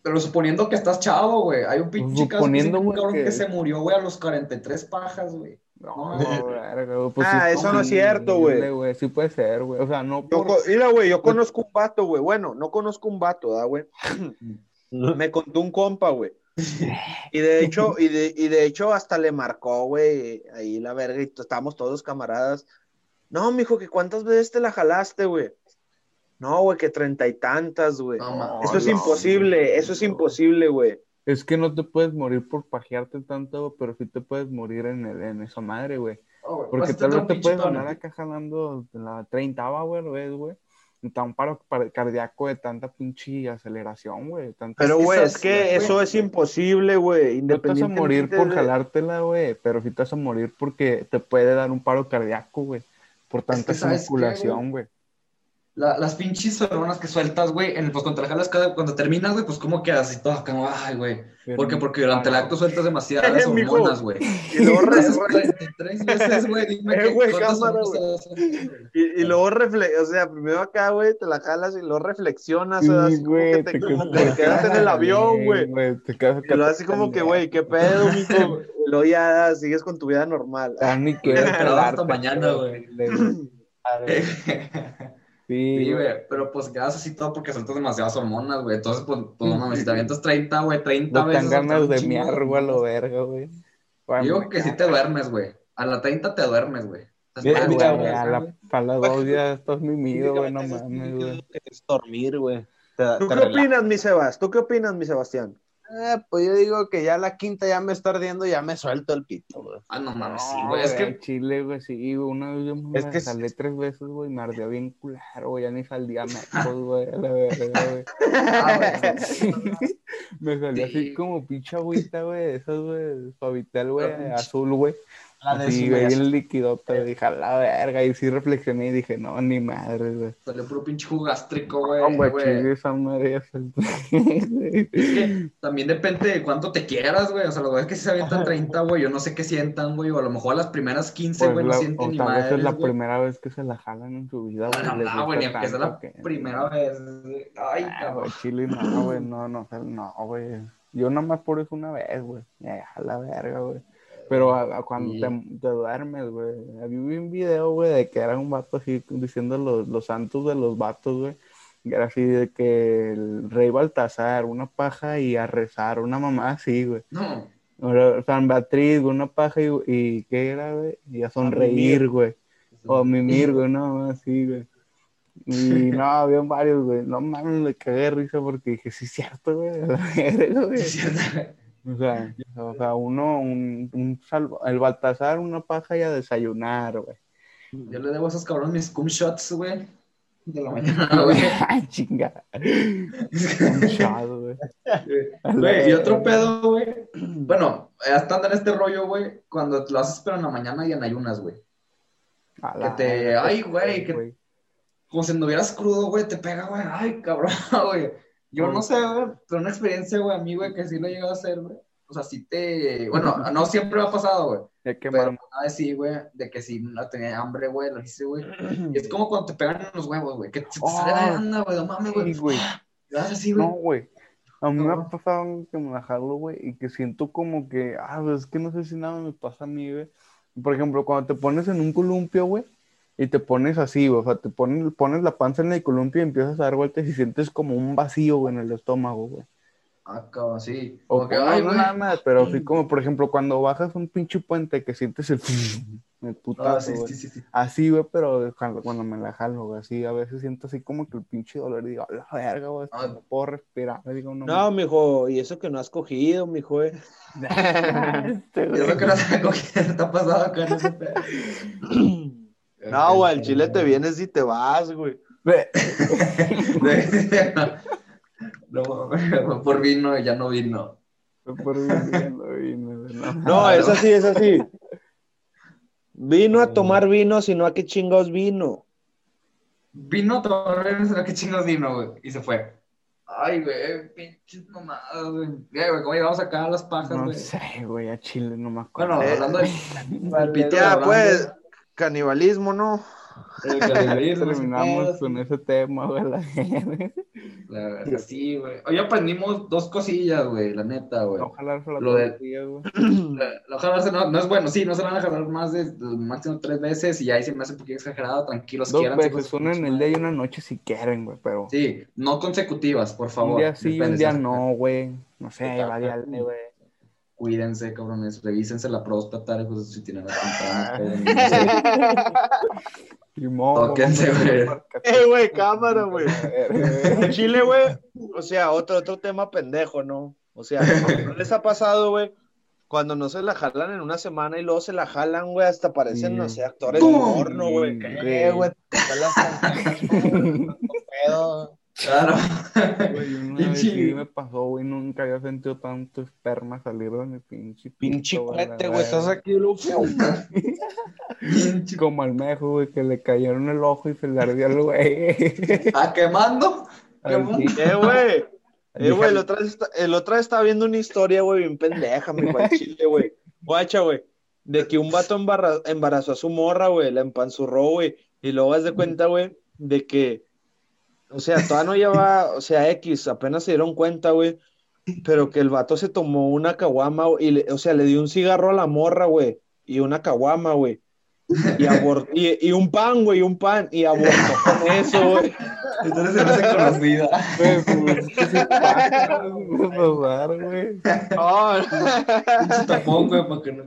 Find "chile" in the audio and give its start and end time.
111.20-111.62, 132.44-132.72, 148.40-148.66, 263.42-263.68, 288.18-288.56, 327.32-327.62, 362.70-363.06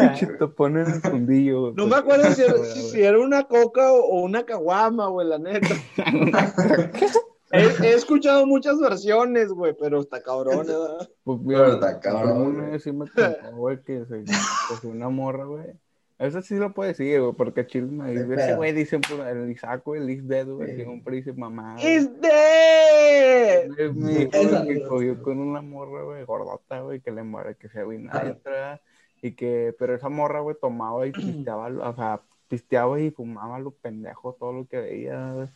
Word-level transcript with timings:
Pinche 0.00 0.26
tapón 0.38 0.78
en 0.78 0.86
el 0.86 1.00
fundillo, 1.00 1.60
güey. 1.62 1.74
No 1.74 1.86
me 1.86 1.96
acuerdo 1.96 2.30
si 2.32 2.42
era, 2.42 2.54
si- 2.64 2.80
si 2.90 3.02
era 3.02 3.18
una 3.18 3.44
coca 3.44 3.92
o, 3.92 4.00
o 4.00 4.20
una 4.22 4.44
caguama, 4.44 5.08
güey, 5.08 5.26
la 5.28 5.38
neta. 5.38 5.68
He, 7.54 7.66
he 7.84 7.92
escuchado 7.92 8.46
muchas 8.46 8.78
versiones, 8.80 9.48
güey, 9.50 9.76
pero 9.78 10.00
está 10.00 10.22
cabrón, 10.22 10.66
¿verdad? 10.66 11.06
Pues 11.22 11.38
Pero 11.46 11.72
está 11.74 12.00
cabrón, 12.00 12.30
a 12.30 12.34
mí 12.34 12.44
güey. 12.44 12.56
una 12.56 12.68
vez 12.70 12.82
sí 12.82 12.92
me 12.92 13.04
contó, 13.10 13.56
güey, 13.56 13.82
que 13.82 14.06
se 14.06 14.24
que 14.24 14.74
fue 14.80 14.90
una 14.90 15.10
morra, 15.10 15.44
güey. 15.44 15.66
Eso 16.22 16.40
sí 16.40 16.54
lo 16.54 16.72
puede 16.72 16.90
decir, 16.90 17.20
güey, 17.20 17.32
porque 17.32 17.66
Chile 17.66 17.88
me 17.88 18.10
dice, 18.12 18.26
Qué 18.28 18.34
ese 18.34 18.54
güey 18.54 18.72
dice, 18.72 18.98
puro- 19.00 19.26
el 19.26 19.50
Isaac, 19.50 19.82
güey, 19.84 20.00
el 20.02 20.10
Is 20.10 20.28
Dead, 20.28 20.46
güey, 20.46 20.76
siempre 20.76 21.16
dice 21.16 21.32
mamá. 21.32 21.74
güey. 21.74 21.96
¡Is 21.96 22.20
dead! 22.20 23.70
Es 23.78 23.94
mi 23.94 24.12
hijo, 24.12 24.30
que 24.66 24.82
cogió 24.88 25.22
con 25.22 25.38
una 25.38 25.62
morra, 25.62 26.02
güey, 26.04 26.24
gordota, 26.24 26.80
güey, 26.80 27.00
que 27.00 27.10
le 27.10 27.22
muere, 27.24 27.56
que 27.56 27.68
se 27.68 27.80
adentro, 27.80 28.52
y 29.20 29.32
que, 29.32 29.74
pero 29.78 29.94
esa 29.94 30.08
morra, 30.08 30.40
güey, 30.40 30.56
tomaba 30.60 31.06
y 31.06 31.12
pisteaba, 31.46 31.66
o 31.68 31.94
sea, 31.96 32.20
pisteaba 32.48 33.00
y 33.00 33.10
fumaba 33.10 33.58
lo 33.58 33.72
pendejo, 33.72 34.34
todo 34.34 34.52
lo 34.52 34.66
que 34.68 34.78
veía, 34.78 35.32
güey. 35.32 35.48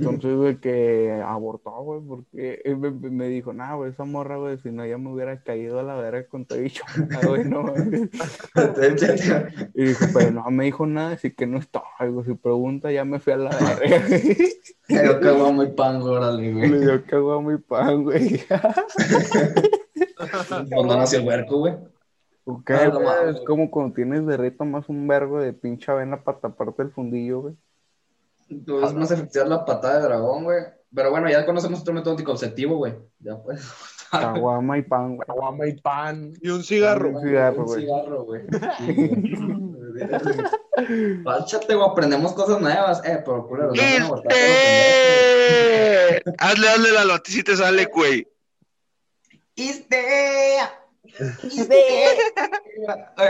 Entonces, 0.00 0.34
güey, 0.34 0.56
que 0.60 1.20
abortó, 1.24 1.70
güey, 1.82 2.00
porque 2.00 2.62
él 2.64 2.78
me, 2.78 2.90
me 2.90 3.28
dijo, 3.28 3.52
nah, 3.52 3.74
güey, 3.74 3.90
esa 3.90 4.04
morra, 4.04 4.38
güey, 4.38 4.58
si 4.58 4.70
no 4.70 4.86
ya 4.86 4.96
me 4.96 5.12
hubiera 5.12 5.42
caído 5.42 5.78
a 5.78 5.82
la 5.82 5.94
verga 5.96 6.26
con 6.26 6.46
todo 6.46 6.58
dicho, 6.58 6.84
güey, 7.26 7.44
no, 7.44 7.62
mames". 7.64 8.08
Y 9.74 9.84
dijo, 9.84 10.06
pero 10.14 10.30
no 10.30 10.50
me 10.50 10.64
dijo 10.64 10.86
nada, 10.86 11.12
así 11.12 11.30
que 11.32 11.46
no 11.46 11.58
estoy, 11.58 11.82
güey, 12.08 12.24
si 12.24 12.34
pregunta 12.34 12.90
ya 12.90 13.04
me 13.04 13.18
fui 13.18 13.34
a 13.34 13.36
la 13.36 13.50
verga. 13.50 14.02
Yo 14.88 15.20
cago 15.20 15.52
muy 15.52 15.68
pan, 15.68 16.02
órale, 16.02 16.52
güey. 16.52 16.68
Le 16.70 16.80
dio 16.80 17.04
cagó 17.04 17.42
mi 17.42 17.58
pan, 17.58 18.04
güey. 18.04 18.40
Cuando 20.70 20.96
nació 20.96 21.20
el 21.20 21.26
huerco, 21.26 21.58
güey. 21.58 21.74
Ok, 22.44 22.70
Ah, 22.70 22.88
no 22.88 23.30
es 23.30 23.40
como 23.42 23.70
cuando 23.70 23.94
tienes 23.94 24.26
de 24.26 24.36
rito 24.36 24.64
más 24.64 24.88
un 24.88 25.06
vergo 25.06 25.40
de 25.40 25.52
pinche 25.52 25.92
avena 25.92 26.24
para 26.24 26.40
taparte 26.40 26.82
el 26.82 26.90
fundillo, 26.90 27.42
güey. 27.42 27.54
Tú 28.66 28.84
es 28.84 28.92
más 28.94 29.10
efectiva 29.10 29.44
la 29.44 29.64
patada 29.64 29.96
de 29.98 30.02
dragón, 30.02 30.44
güey. 30.44 30.64
Pero 30.94 31.10
bueno, 31.10 31.30
ya 31.30 31.46
conocemos 31.46 31.80
otro 31.80 31.94
método 31.94 32.12
anticonceptivo, 32.12 32.76
güey. 32.76 32.94
Ya 33.20 33.36
pues. 33.40 33.62
Caguama 34.10 34.76
y 34.78 34.82
pan, 34.82 35.16
güey. 35.16 35.26
Caguama 35.26 35.68
y 35.68 35.80
pan. 35.80 36.32
Y 36.42 36.48
un 36.48 36.64
cigarro. 36.64 37.10
Un 37.10 37.22
cigarro, 37.22 37.60
Un 37.60 37.64
güey. 37.66 37.80
cigarro, 37.82 38.24
güey. 38.24 38.42
Güey. 39.90 41.22
Páchate, 41.24 41.74
güey, 41.74 41.88
aprendemos 41.88 42.32
cosas 42.32 42.60
nuevas. 42.60 43.02
Eh, 43.04 43.20
pero 43.24 43.46
culero, 43.46 43.72
¡Este! 43.74 44.22
Hazle, 46.38 46.68
hazle 46.68 46.92
la 46.92 47.04
noticia 47.04 47.40
y 47.40 47.44
te 47.44 47.56
sale, 47.56 47.86
güey. 47.86 48.26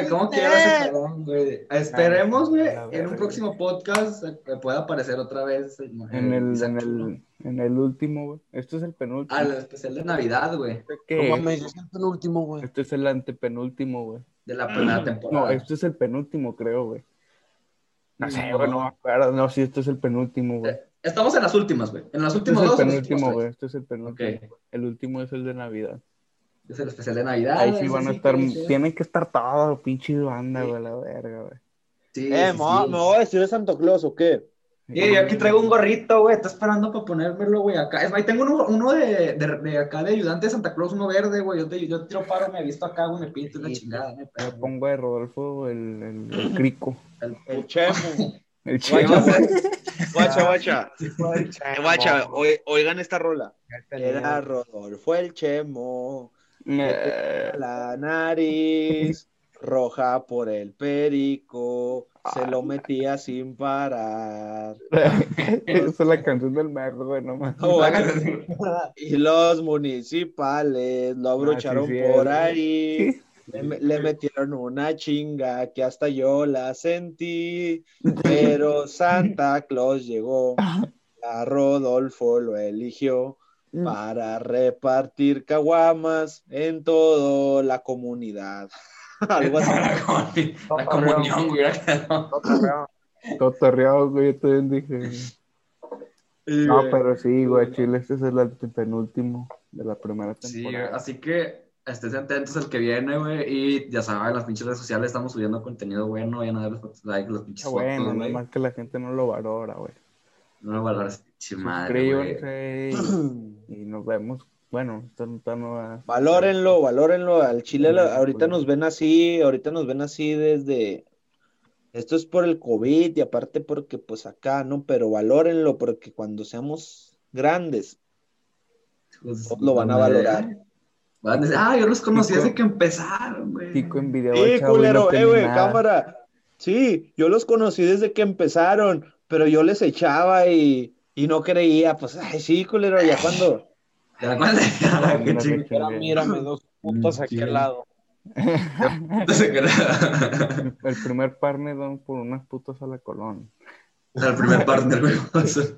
¿Cómo 0.09 0.30
cabrón, 0.30 1.24
güey? 1.24 1.66
Esperemos, 1.70 2.51
güey, 2.51 2.68
en 2.93 3.07
un 3.09 3.16
próximo 3.16 3.57
podcast 3.57 4.24
eh, 4.24 4.38
pueda 4.61 4.80
aparecer 4.80 5.18
otra 5.18 5.45
vez. 5.45 5.78
En 5.80 6.32
el, 6.32 6.62
en 6.62 6.76
el, 6.78 7.22
en 7.45 7.61
el 7.61 7.72
último, 7.78 8.26
güey. 8.26 8.41
Este 8.53 8.76
es 8.76 8.82
el 8.82 8.93
penúltimo. 8.95 9.38
Ah, 9.38 9.43
el 9.43 9.53
especial 9.53 9.95
de 9.95 10.05
Navidad, 10.05 10.57
güey. 10.57 10.72
¿Este 10.78 10.95
No 10.95 11.01
qué? 11.07 11.30
mames, 11.30 11.62
es 11.62 11.76
el 11.76 11.88
penúltimo, 11.88 12.47
güey. 12.47 12.64
Este 12.64 12.80
es 12.82 12.93
el 12.93 13.07
antepenúltimo, 13.07 14.05
güey. 14.05 14.22
De 14.45 14.55
la 14.55 14.66
primera 14.66 15.05
temporada. 15.05 15.47
No, 15.47 15.51
este 15.51 15.74
es 15.74 15.82
el 15.84 15.95
penúltimo, 15.95 16.57
creo, 16.57 16.86
güey. 16.86 17.05
No 18.18 18.30
sé, 18.30 18.51
No. 18.51 18.59
güey, 18.59 18.70
no 18.70 18.80
me 18.80 18.86
acuerdo. 18.88 19.32
No, 19.32 19.49
sí, 19.49 19.62
este 19.62 19.80
es 19.80 19.86
el 19.88 19.99
penúltimo, 19.99 20.59
güey. 20.61 20.72
Eh, 20.72 20.80
Estamos 21.03 21.34
en 21.34 21.43
las 21.43 21.55
últimas, 21.55 21.91
güey. 21.91 22.05
En 22.12 22.22
las 22.22 22.34
Este 22.34 22.51
es 22.51 22.57
últimas 22.59 22.62
el 22.64 22.68
dos. 22.68 22.80
en 22.80 22.86
los 22.86 22.95
penúltimo, 22.97 23.32
güey. 23.32 23.47
Este 23.49 23.66
es 23.66 23.74
el 23.74 23.84
penúltimo. 23.84 24.41
El 24.70 24.84
último 24.84 25.22
es 25.22 25.32
el 25.32 25.45
de 25.45 25.55
Navidad. 25.55 25.99
Es 26.71 26.79
el 26.79 26.89
especial 26.89 27.16
de 27.16 27.25
Navidad. 27.25 27.59
Ahí 27.59 27.77
sí 27.81 27.89
van 27.89 28.07
a 28.07 28.12
estar, 28.12 28.37
tienen 28.66 28.93
que 28.95 29.03
estar 29.03 29.31
todos, 29.33 29.81
pinches 29.81 30.23
banda, 30.23 30.62
Sí. 30.62 30.68
güey, 30.68 30.83
la 30.83 30.95
verga, 30.95 31.41
güey. 31.43 31.55
Sí, 32.14 32.33
Eh, 32.33 32.53
sí, 32.53 32.59
¿me 32.59 32.64
voy- 32.64 32.85
sí. 32.87 32.91
¿me 32.91 32.99
voy 32.99 33.16
a 33.16 33.18
vestir 33.18 33.41
de 33.41 33.47
Santo 33.49 33.77
Claus 33.79 34.05
o 34.05 34.14
qué? 34.14 34.49
Sí, 34.89 35.14
yo 35.14 35.21
aquí 35.21 35.37
traigo 35.37 35.61
un 35.61 35.68
gorrito, 35.68 36.23
güey. 36.23 36.35
Estoy 36.35 36.51
esperando 36.51 36.91
para 36.93 37.05
ponérmelo, 37.05 37.61
güey, 37.61 37.77
acá. 37.77 38.03
Es 38.03 38.11
más, 38.11 38.18
ahí 38.18 38.25
tengo 38.27 38.43
uno, 38.43 38.66
uno 38.66 38.93
de, 38.93 39.35
de, 39.35 39.47
de 39.62 39.79
acá 39.79 40.03
de 40.03 40.11
ayudante 40.14 40.47
de 40.47 40.51
Santa 40.51 40.75
Claus, 40.75 40.93
uno 40.93 41.07
verde, 41.07 41.41
güey. 41.41 41.61
Yo, 41.61 41.68
te- 41.68 41.87
yo 41.87 42.07
tiro 42.07 42.25
paro, 42.27 42.53
me 42.53 42.59
he 42.59 42.64
visto 42.64 42.85
acá, 42.87 43.07
güey, 43.07 43.21
me 43.21 43.29
pinto 43.29 43.61
una 43.61 43.71
chingada. 43.71 44.16
Me 44.16 44.27
pego, 44.27 44.59
pongo 44.59 44.89
de 44.89 44.97
Rodolfo 44.97 45.68
el, 45.68 46.03
el, 46.33 46.41
el 46.41 46.55
crico. 46.55 46.97
el 47.21 47.37
El 47.47 47.66
chemo. 47.66 47.95
El 48.64 48.79
Guacha, 48.79 49.25
chico. 49.25 50.12
guacha, 50.12 50.45
guacha. 50.47 50.93
Eh, 51.01 51.81
Guacha, 51.81 52.27
oi- 52.31 52.61
oigan 52.66 52.99
esta 52.99 53.18
rola. 53.18 53.55
Era 53.91 54.41
Rodolfo 54.43 55.14
el 55.14 55.33
chemo. 55.33 56.31
Eh, 56.79 57.53
La 57.59 57.97
nariz 57.97 59.29
roja 59.61 60.25
por 60.27 60.49
el 60.49 60.73
perico. 60.73 62.07
Se 62.35 62.47
lo 62.47 62.62
metía 62.62 63.16
sin 63.16 63.57
parar. 63.57 64.77
Esa 65.66 65.89
es 65.89 66.01
la 66.01 66.23
canción 66.23 66.53
del 66.53 66.68
merdo, 66.68 67.07
güey, 67.07 67.23
no 67.23 67.37
mames. 67.37 67.57
Oh, 67.62 67.83
Y 68.97 69.16
los 69.16 69.62
municipales 69.62 71.16
lo 71.16 71.31
abrocharon 71.31 71.85
Ah, 71.85 71.87
sí, 71.89 72.12
por 72.12 72.29
ahí. 72.29 73.21
Le, 73.47 73.81
le 73.81 74.01
metieron 74.01 74.53
una 74.53 74.95
chinga 74.95 75.73
que 75.73 75.83
hasta 75.83 76.09
yo 76.09 76.45
la 76.47 76.75
sentí. 76.75 77.85
Pero 78.23 78.87
Santa 78.87 79.62
Claus 79.62 80.07
llegó. 80.07 80.57
A 81.23 81.45
Rodolfo 81.45 82.39
lo 82.41 82.57
eligió 82.57 83.39
para 83.73 84.39
repartir 84.39 85.45
caguamas 85.45 86.45
en 86.49 86.83
toda 86.85 87.62
la 87.62 87.81
comunidad. 87.81 88.68
Algo 89.29 89.59
así. 89.59 90.55
La 90.77 90.87
comunión, 90.87 91.49
güey. 91.49 91.64
Todo 93.39 93.53
torreado, 93.53 94.11
güey, 94.11 94.33
yo 94.33 94.41
también 94.41 94.71
dije. 94.71 95.11
No, 96.47 96.83
pero 96.91 97.16
sí, 97.16 97.45
güey, 97.45 97.71
Chile, 97.73 97.99
este 97.99 98.14
es 98.14 98.23
el 98.23 98.51
penúltimo 98.75 99.47
de 99.71 99.85
la 99.85 99.95
primera 99.95 100.35
Sí, 100.41 100.62
temporada. 100.64 100.97
así 100.97 101.21
que 101.21 101.71
Estés 101.87 102.14
atentos 102.14 102.57
al 102.57 102.68
que 102.68 102.79
viene, 102.79 103.18
güey. 103.18 103.45
Y 103.49 103.91
ya 103.91 104.03
saben, 104.03 104.29
en 104.29 104.35
las 104.35 104.45
pinches 104.45 104.66
redes 104.66 104.79
sociales 104.79 105.07
estamos 105.07 105.33
subiendo 105.33 105.62
contenido 105.62 106.07
bueno. 106.07 106.39
Vayan 106.39 106.57
a 106.57 106.62
darle 106.62 106.81
like, 107.05 107.31
las 107.31 107.43
pinches 107.43 107.71
bueno, 107.71 108.12
fotos, 108.14 108.49
que 108.51 108.59
la 108.59 108.71
gente 108.71 108.99
no 108.99 109.12
lo 109.12 109.29
valora, 109.29 109.75
güey. 109.75 109.93
No 110.61 110.72
me 110.72 110.80
valoras, 110.80 111.24
pinche 111.24 111.56
madre, 111.56 112.90
y, 113.68 113.84
nos 113.86 114.04
vemos. 114.04 114.46
Bueno, 114.70 115.04
esta 115.11 115.56
nueva. 115.56 116.02
Valórenlo, 116.06 116.80
valórenlo. 116.80 117.42
Al 117.42 117.62
Chile 117.62 117.92
la- 117.92 118.16
ahorita 118.16 118.46
nos 118.46 118.66
ven 118.66 118.84
así, 118.84 119.40
ahorita 119.40 119.70
nos 119.70 119.86
ven 119.86 120.00
así 120.00 120.34
desde... 120.34 121.06
Esto 121.92 122.14
es 122.14 122.24
por 122.24 122.44
el 122.44 122.61
COVID 122.61 123.16
y 123.16 123.20
aparte 123.20 123.61
porque 123.61 123.98
pues 123.98 124.26
acá, 124.26 124.62
¿no? 124.62 124.84
Pero 124.84 125.11
valórenlo 125.11 125.76
porque 125.76 126.12
cuando 126.12 126.44
seamos 126.44 127.18
grandes, 127.32 127.98
Pues, 129.22 129.50
lo 129.61 129.74
van 129.74 129.90
a 129.90 129.96
valorar. 129.96 130.56
Van 131.20 131.38
a 131.38 131.40
decir, 131.42 131.56
ah, 131.58 131.76
yo 131.76 131.86
los 131.88 132.00
conocí 132.00 132.34
desde 132.34 132.54
que 132.54 132.62
empezaron, 132.62 133.52
güey. 133.52 133.72
Pico 133.72 133.98
en 133.98 134.12
video. 134.12 134.34
Sí, 134.34 134.61
culero, 134.64 135.08
no 135.11 135.18
eh, 135.18 135.24
güey, 135.24 135.44
cámara. 135.46 136.16
Sí, 136.58 137.12
yo 137.16 137.28
los 137.28 137.44
conocí 137.44 137.82
desde 137.82 138.12
que 138.12 138.22
empezaron, 138.22 139.12
pero 139.31 139.47
yo 139.47 139.62
les 139.62 139.81
echaba 139.81 140.49
y, 140.49 140.97
y 141.14 141.28
no 141.28 141.41
creía. 141.41 141.97
Pues, 141.97 142.16
ay, 142.16 142.41
sí, 142.41 142.64
culero, 142.64 143.01
ya 143.01 143.16
cuando... 143.16 143.68
¿Te 144.18 144.26
acuerdas? 144.26 144.83
Ay, 144.83 145.24
Qué 145.24 145.99
mírame, 145.99 146.41
dos 146.41 146.66
putos 146.83 147.20
aquí 147.20 147.41
al 147.41 147.55
lado. 147.55 147.87
El 150.85 150.97
primer 151.03 151.39
partner 151.39 151.76
don 151.76 152.01
por 152.01 152.20
unas 152.20 152.45
putas 152.47 152.83
a 152.83 152.87
la 152.87 152.99
colón. 152.99 153.51
El 154.14 154.35
primer 154.35 154.66
partner, 154.66 155.01
güey. 155.01 155.14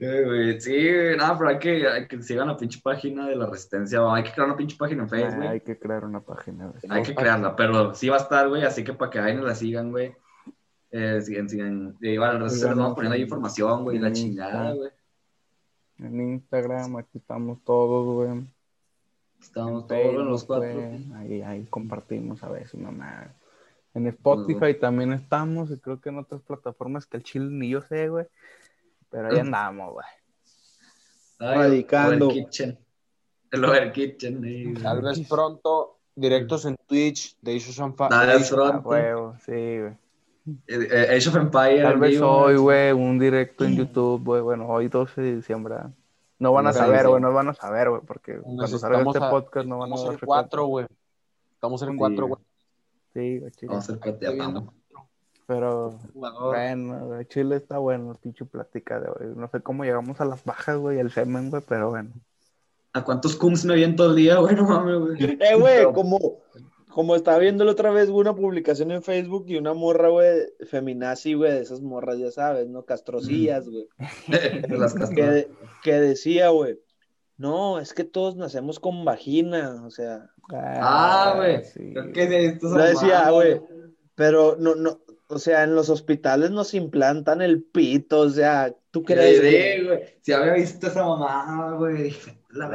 Güey, 0.00 0.60
Sí, 0.60 0.70
güey, 0.70 1.16
nada, 1.16 1.36
pero 1.36 1.50
hay 1.50 1.58
que, 1.58 1.88
hay 1.88 2.06
que 2.06 2.22
sigan 2.22 2.46
la 2.46 2.56
pinche 2.56 2.78
página 2.80 3.26
de 3.26 3.34
la 3.34 3.46
Resistencia. 3.46 3.98
Hay 4.14 4.22
que 4.22 4.30
crear 4.30 4.46
una 4.46 4.56
pinche 4.56 4.76
página 4.76 5.02
en 5.02 5.08
Facebook, 5.08 5.32
Ah, 5.32 5.36
güey. 5.38 5.48
hay 5.48 5.60
que 5.60 5.76
crear 5.76 6.04
una 6.04 6.20
página. 6.20 6.72
Hay 6.88 7.02
que 7.02 7.16
crearla, 7.16 7.56
pero 7.56 7.92
sí 7.96 8.08
va 8.08 8.14
a 8.16 8.20
estar, 8.20 8.48
güey, 8.48 8.62
así 8.64 8.84
que 8.84 8.92
para 8.92 9.10
que 9.10 9.18
vayan 9.18 9.42
y 9.42 9.44
la 9.44 9.56
sigan, 9.56 9.90
güey. 9.90 10.14
Eh, 10.90 11.20
sigan, 11.20 11.48
sigan. 11.48 11.96
Y 12.00 12.08
igual, 12.10 12.38
sociales 12.48 12.76
vamos 12.76 12.94
poniendo 12.94 13.14
ahí 13.16 13.22
información, 13.22 13.84
güey, 13.84 13.98
la 13.98 14.12
chingada, 14.12 14.68
ah. 14.70 14.74
güey. 14.74 14.90
En 15.98 16.20
Instagram, 16.20 16.96
aquí 16.96 17.18
estamos 17.18 17.62
todos, 17.64 18.06
güey. 18.14 18.44
Estamos 19.40 19.82
En 19.82 19.88
todos 19.88 20.02
Facebook, 20.02 20.24
los 20.24 20.44
cuatro. 20.44 20.72
güey, 20.74 21.12
Ahí, 21.14 21.42
ahí 21.42 21.66
compartimos 21.68 22.42
a 22.42 22.48
veces, 22.50 22.80
mamá. 22.80 23.34
En 23.94 24.06
Spotify 24.06 24.74
también 24.80 25.12
estamos, 25.12 25.70
y 25.70 25.78
creo 25.78 26.00
que 26.00 26.08
en 26.10 26.18
otras 26.18 26.40
plataformas 26.42 27.06
que 27.06 27.16
el 27.16 27.22
chile 27.24 27.46
ni 27.50 27.68
yo 27.70 27.80
sé, 27.82 28.08
güey. 28.08 28.26
Pero 29.10 29.28
ahí 29.28 29.38
Ah. 29.38 29.40
andamos, 29.42 29.92
güey. 29.92 30.06
Radicando. 31.38 32.28
Kitchen. 32.28 32.78
El 33.50 33.64
Over 33.64 33.92
Kitchen. 33.92 34.44
eh, 34.44 34.64
güey. 34.70 34.82
Tal 34.82 35.02
vez 35.02 35.20
pronto, 35.28 35.98
directos 36.14 36.64
en 36.64 36.76
Twitch 36.86 37.36
de 37.40 37.54
Issues 37.54 37.78
and 37.80 37.94
Fa- 37.96 38.08
Tal 38.08 38.26
vez 38.26 38.52
Ah, 38.52 38.54
pronto. 38.54 38.88
huevo, 38.88 39.36
sí, 39.44 39.52
güey. 39.52 39.96
Eh, 40.66 40.88
eh, 40.90 41.16
Age 41.16 41.28
of 41.28 41.36
Empire. 41.36 41.82
Tal 41.82 41.92
en 41.94 42.00
vez 42.00 42.10
vivo, 42.12 42.28
hoy, 42.30 42.56
güey, 42.56 42.92
un 42.92 43.18
directo 43.18 43.64
en 43.64 43.76
YouTube, 43.76 44.24
güey. 44.24 44.40
Bueno, 44.42 44.66
hoy 44.68 44.88
12 44.88 45.20
de 45.20 45.36
diciembre. 45.36 45.74
¿ah? 45.78 45.90
No 46.38 46.52
van 46.52 46.66
a 46.68 46.72
saber, 46.72 47.08
güey, 47.08 47.20
no 47.20 47.32
van 47.32 47.48
a 47.48 47.54
saber, 47.54 47.90
güey, 47.90 48.02
porque 48.06 48.38
cuando 48.38 48.66
salga 48.66 48.98
Estamos 48.98 49.16
este 49.16 49.26
a- 49.26 49.30
podcast 49.30 49.66
no 49.66 49.78
van 49.78 49.92
a 49.92 49.94
Estamos 49.94 50.04
darse 50.12 50.24
el 50.24 50.26
4, 50.26 50.48
cuenta. 50.48 50.66
güey. 50.66 50.86
Estamos 51.54 51.84
4, 51.96 52.26
día. 52.26 52.34
güey. 52.34 52.40
Sí, 53.14 53.38
güey, 53.40 53.50
chile. 53.52 53.68
Vamos 53.70 53.88
a 53.88 53.92
hacer 53.92 54.00
cuateando. 54.00 54.72
Pero, 55.46 55.98
bueno, 56.12 57.22
Chile 57.24 57.56
está 57.56 57.78
bueno, 57.78 58.14
pinche 58.22 58.44
plática 58.44 59.00
de 59.00 59.08
hoy. 59.08 59.32
No 59.34 59.48
sé 59.48 59.60
cómo 59.62 59.82
llegamos 59.84 60.20
a 60.20 60.26
las 60.26 60.44
bajas, 60.44 60.76
güey, 60.76 60.98
el 60.98 61.10
semen, 61.10 61.48
güey, 61.50 61.62
pero 61.66 61.88
bueno. 61.90 62.10
¿A 62.92 63.02
cuántos 63.02 63.34
cums 63.34 63.64
me 63.64 63.74
vienen 63.74 63.96
todo 63.96 64.10
el 64.10 64.16
día, 64.16 64.36
güey? 64.36 64.54
No 64.54 64.64
mames, 64.64 64.98
güey. 64.98 65.38
Eh, 65.40 65.54
güey, 65.58 65.90
como, 65.94 66.18
como 66.90 67.14
estaba 67.14 67.38
viéndolo 67.38 67.70
otra 67.72 67.90
vez, 67.90 68.10
güey, 68.10 68.22
una 68.22 68.34
publicación 68.34 68.90
en 68.90 69.02
Facebook 69.02 69.44
y 69.48 69.56
una 69.56 69.74
morra, 69.74 70.08
güey, 70.08 70.40
feminazi, 70.68 71.34
güey, 71.34 71.52
de 71.52 71.60
esas 71.60 71.80
morras, 71.80 72.18
ya 72.18 72.30
sabes, 72.30 72.68
¿no? 72.68 72.84
Castrocillas, 72.84 73.68
güey. 73.68 73.86
De 74.68 74.76
las 74.78 74.94
Que, 75.10 75.48
que 75.82 75.92
decía, 76.00 76.48
güey, 76.48 76.78
no, 77.36 77.78
es 77.78 77.94
que 77.94 78.04
todos 78.04 78.36
nacemos 78.36 78.80
con 78.80 79.04
vagina, 79.04 79.84
o 79.86 79.90
sea, 79.90 80.30
Ah, 80.50 81.34
güey. 81.36 81.62
sí. 81.64 81.92
Estos 82.16 82.72
Lo 82.72 82.82
decía, 82.82 83.30
güey. 83.30 83.60
pero 84.14 84.56
no, 84.58 84.74
no, 84.74 85.00
o 85.28 85.38
sea, 85.38 85.62
en 85.64 85.74
los 85.74 85.90
hospitales 85.90 86.50
nos 86.50 86.72
implantan 86.72 87.42
el 87.42 87.62
pito, 87.62 88.20
o 88.20 88.30
sea, 88.30 88.74
¿tú 88.90 89.04
crees? 89.04 89.40
güey? 89.40 89.52
Sí, 89.78 89.84
güey. 89.86 90.00
Si 90.22 90.32
había 90.32 90.54
visto 90.54 90.86
esa 90.86 91.04
mamada, 91.04 91.76
güey. 91.76 92.16
La 92.50 92.68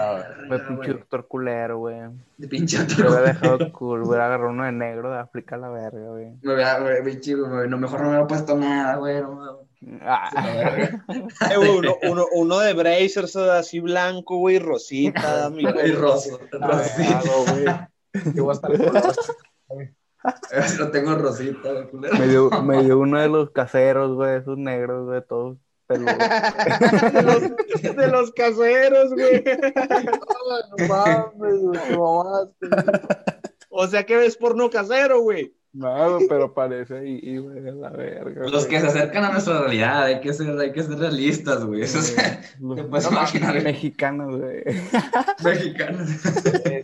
Fue 0.48 0.58
verga, 0.58 0.68
pinche 0.68 0.76
güey. 0.76 0.90
doctor 1.00 1.28
culero, 1.28 1.78
güey. 1.80 1.96
De 2.38 2.48
pinche 2.48 2.78
Me 2.78 2.84
otro. 2.84 3.10
hubiera 3.10 3.34
dejado 3.34 3.72
cool, 3.72 4.04
hubiera 4.04 4.26
agarrado 4.28 4.52
uno 4.52 4.66
de 4.66 4.72
negro 4.72 5.12
de 5.12 5.18
África 5.18 5.56
a 5.56 5.60
la 5.60 5.70
verga, 5.70 6.10
güey. 6.10 6.32
Me 6.42 6.54
hubiera, 6.54 6.80
güey, 6.80 7.04
pinche, 7.04 7.34
güey. 7.36 7.68
No, 7.68 7.78
mejor 7.78 8.00
no 8.02 8.06
me 8.06 8.10
hubiera 8.12 8.28
puesto 8.28 8.56
nada, 8.56 8.98
güey. 8.98 9.22
No. 9.22 9.60
Ah, 10.02 10.30
La 10.34 10.46
verga. 10.46 11.06
Eh, 11.52 11.58
güey, 11.58 11.78
uno, 11.78 11.96
uno, 12.04 12.26
uno 12.34 12.60
de 12.60 12.74
Brazers 12.74 13.36
así 13.36 13.80
blanco, 13.80 14.38
güey, 14.38 14.60
rosita, 14.60 15.50
mi 15.50 15.64
Y 15.64 15.92
roso. 15.94 16.40
Ah, 16.62 16.68
Rosita. 16.68 17.22
güey. 17.52 17.66
Yo 18.36 18.44
voy 18.44 18.52
a 18.52 18.54
estar 18.54 18.72
con 18.78 18.94
lo 20.80 20.88
tengo 20.92 21.16
rosita, 21.16 21.74
güey. 21.74 21.90
culero. 21.90 22.18
me, 22.18 22.28
dio, 22.28 22.50
me 22.62 22.84
dio 22.84 23.00
uno 23.00 23.20
de 23.20 23.28
los 23.28 23.50
caseros, 23.50 24.14
güey, 24.16 24.38
esos 24.38 24.58
negros, 24.58 25.06
güey, 25.08 25.22
todos 25.28 25.58
de, 26.00 27.22
los, 27.22 27.42
de 27.96 28.08
los 28.08 28.32
caseros, 28.32 29.12
güey. 29.14 29.44
No 30.78 30.88
mames, 30.88 31.60
güey, 31.62 31.98
mamaste. 31.98 32.68
O 33.70 33.88
sea 33.88 34.06
que 34.06 34.16
ves 34.18 34.38
porno 34.38 34.70
casero, 34.70 35.22
güey. 35.22 35.54
No, 35.74 36.20
pero 36.30 36.54
parece 36.54 37.00
ahí, 37.00 37.38
güey, 37.40 37.68
a 37.68 37.72
la 37.72 37.90
verga. 37.90 38.48
Los 38.48 38.68
que 38.68 38.80
se 38.80 38.86
acercan 38.86 39.24
a 39.26 39.32
nuestra 39.32 39.62
realidad, 39.62 40.04
hay 40.04 40.22
que 40.22 40.32
ser, 40.32 40.56
hay 40.60 40.72
que 40.72 40.84
ser 40.84 41.00
realistas, 41.00 41.66
güey. 41.66 41.82
Eso 41.82 41.98
es 41.98 42.16
Los 42.60 42.76
te 42.76 42.84
puedes 42.84 43.10
imaginar, 43.10 43.60
mexicanos, 43.64 44.40
güey. 44.40 44.64
mexicanos. 45.44 46.08
Me 46.64 46.84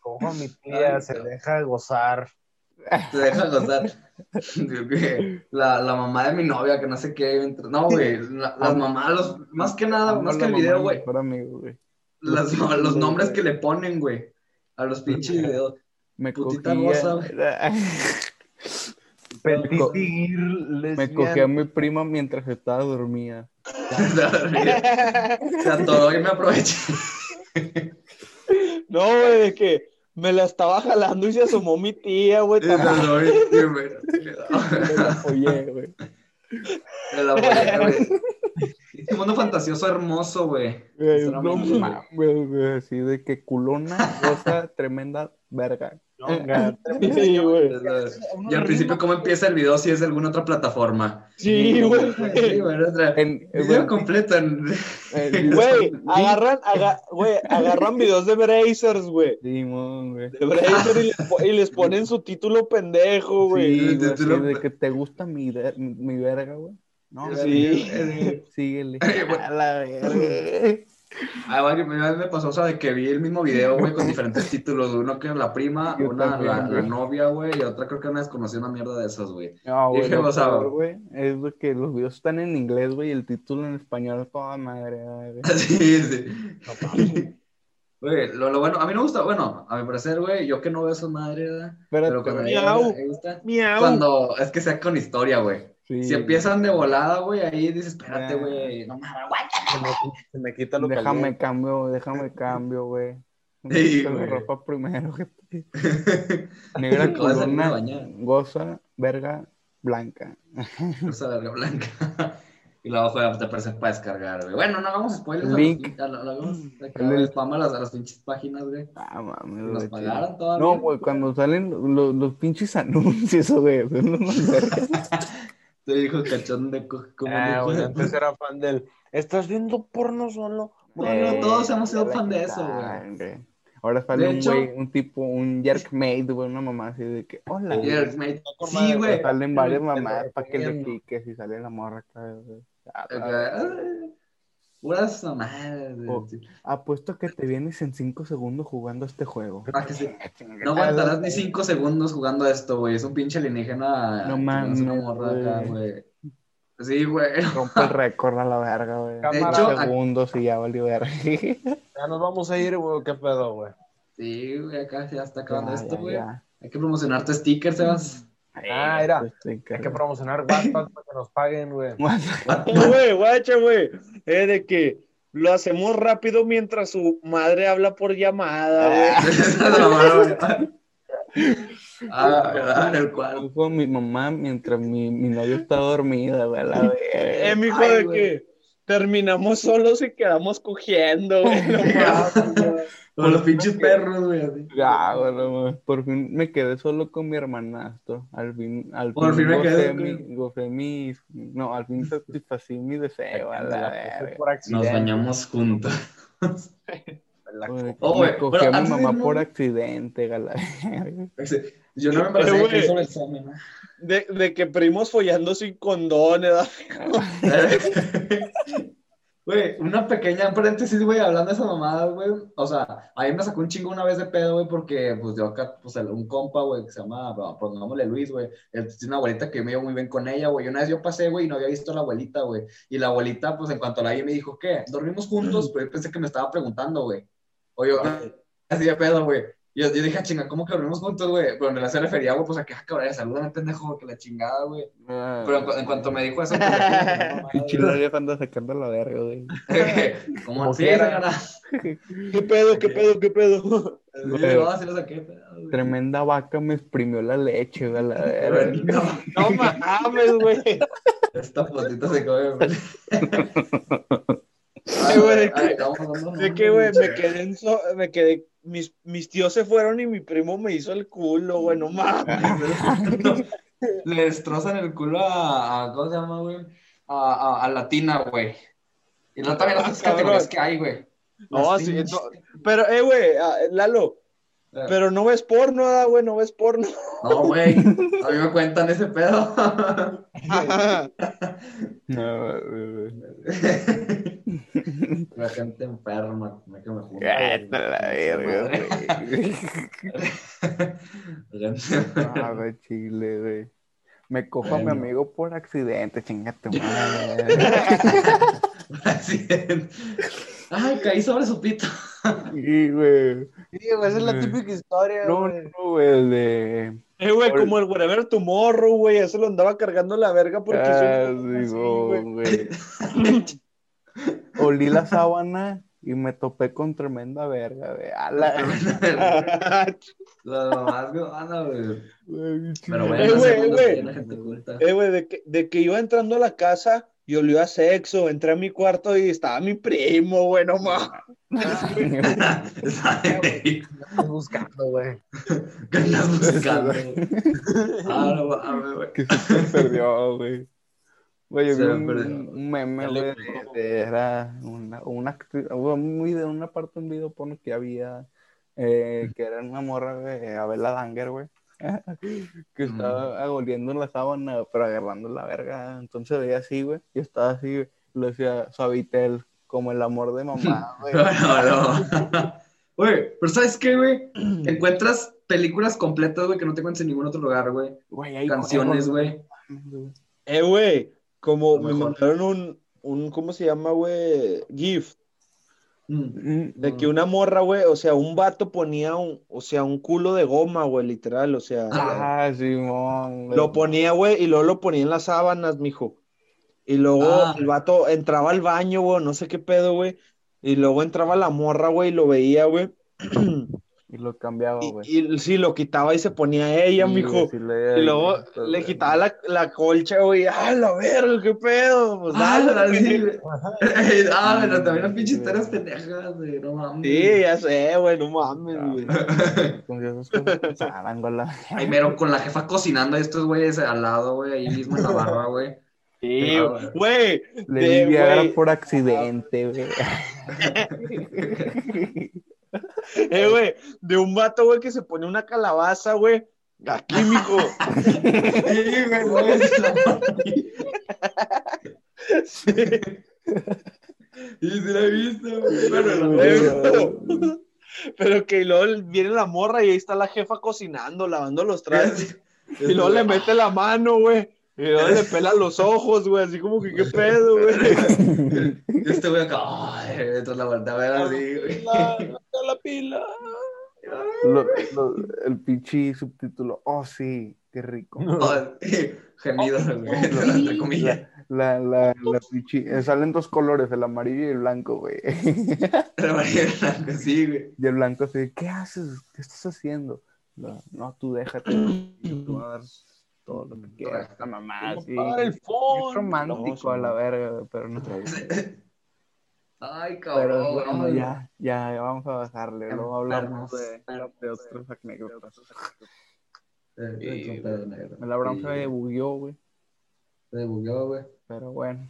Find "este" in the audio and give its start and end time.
38.94-39.14, 149.04-149.26, 169.26-169.74, 459.10-459.28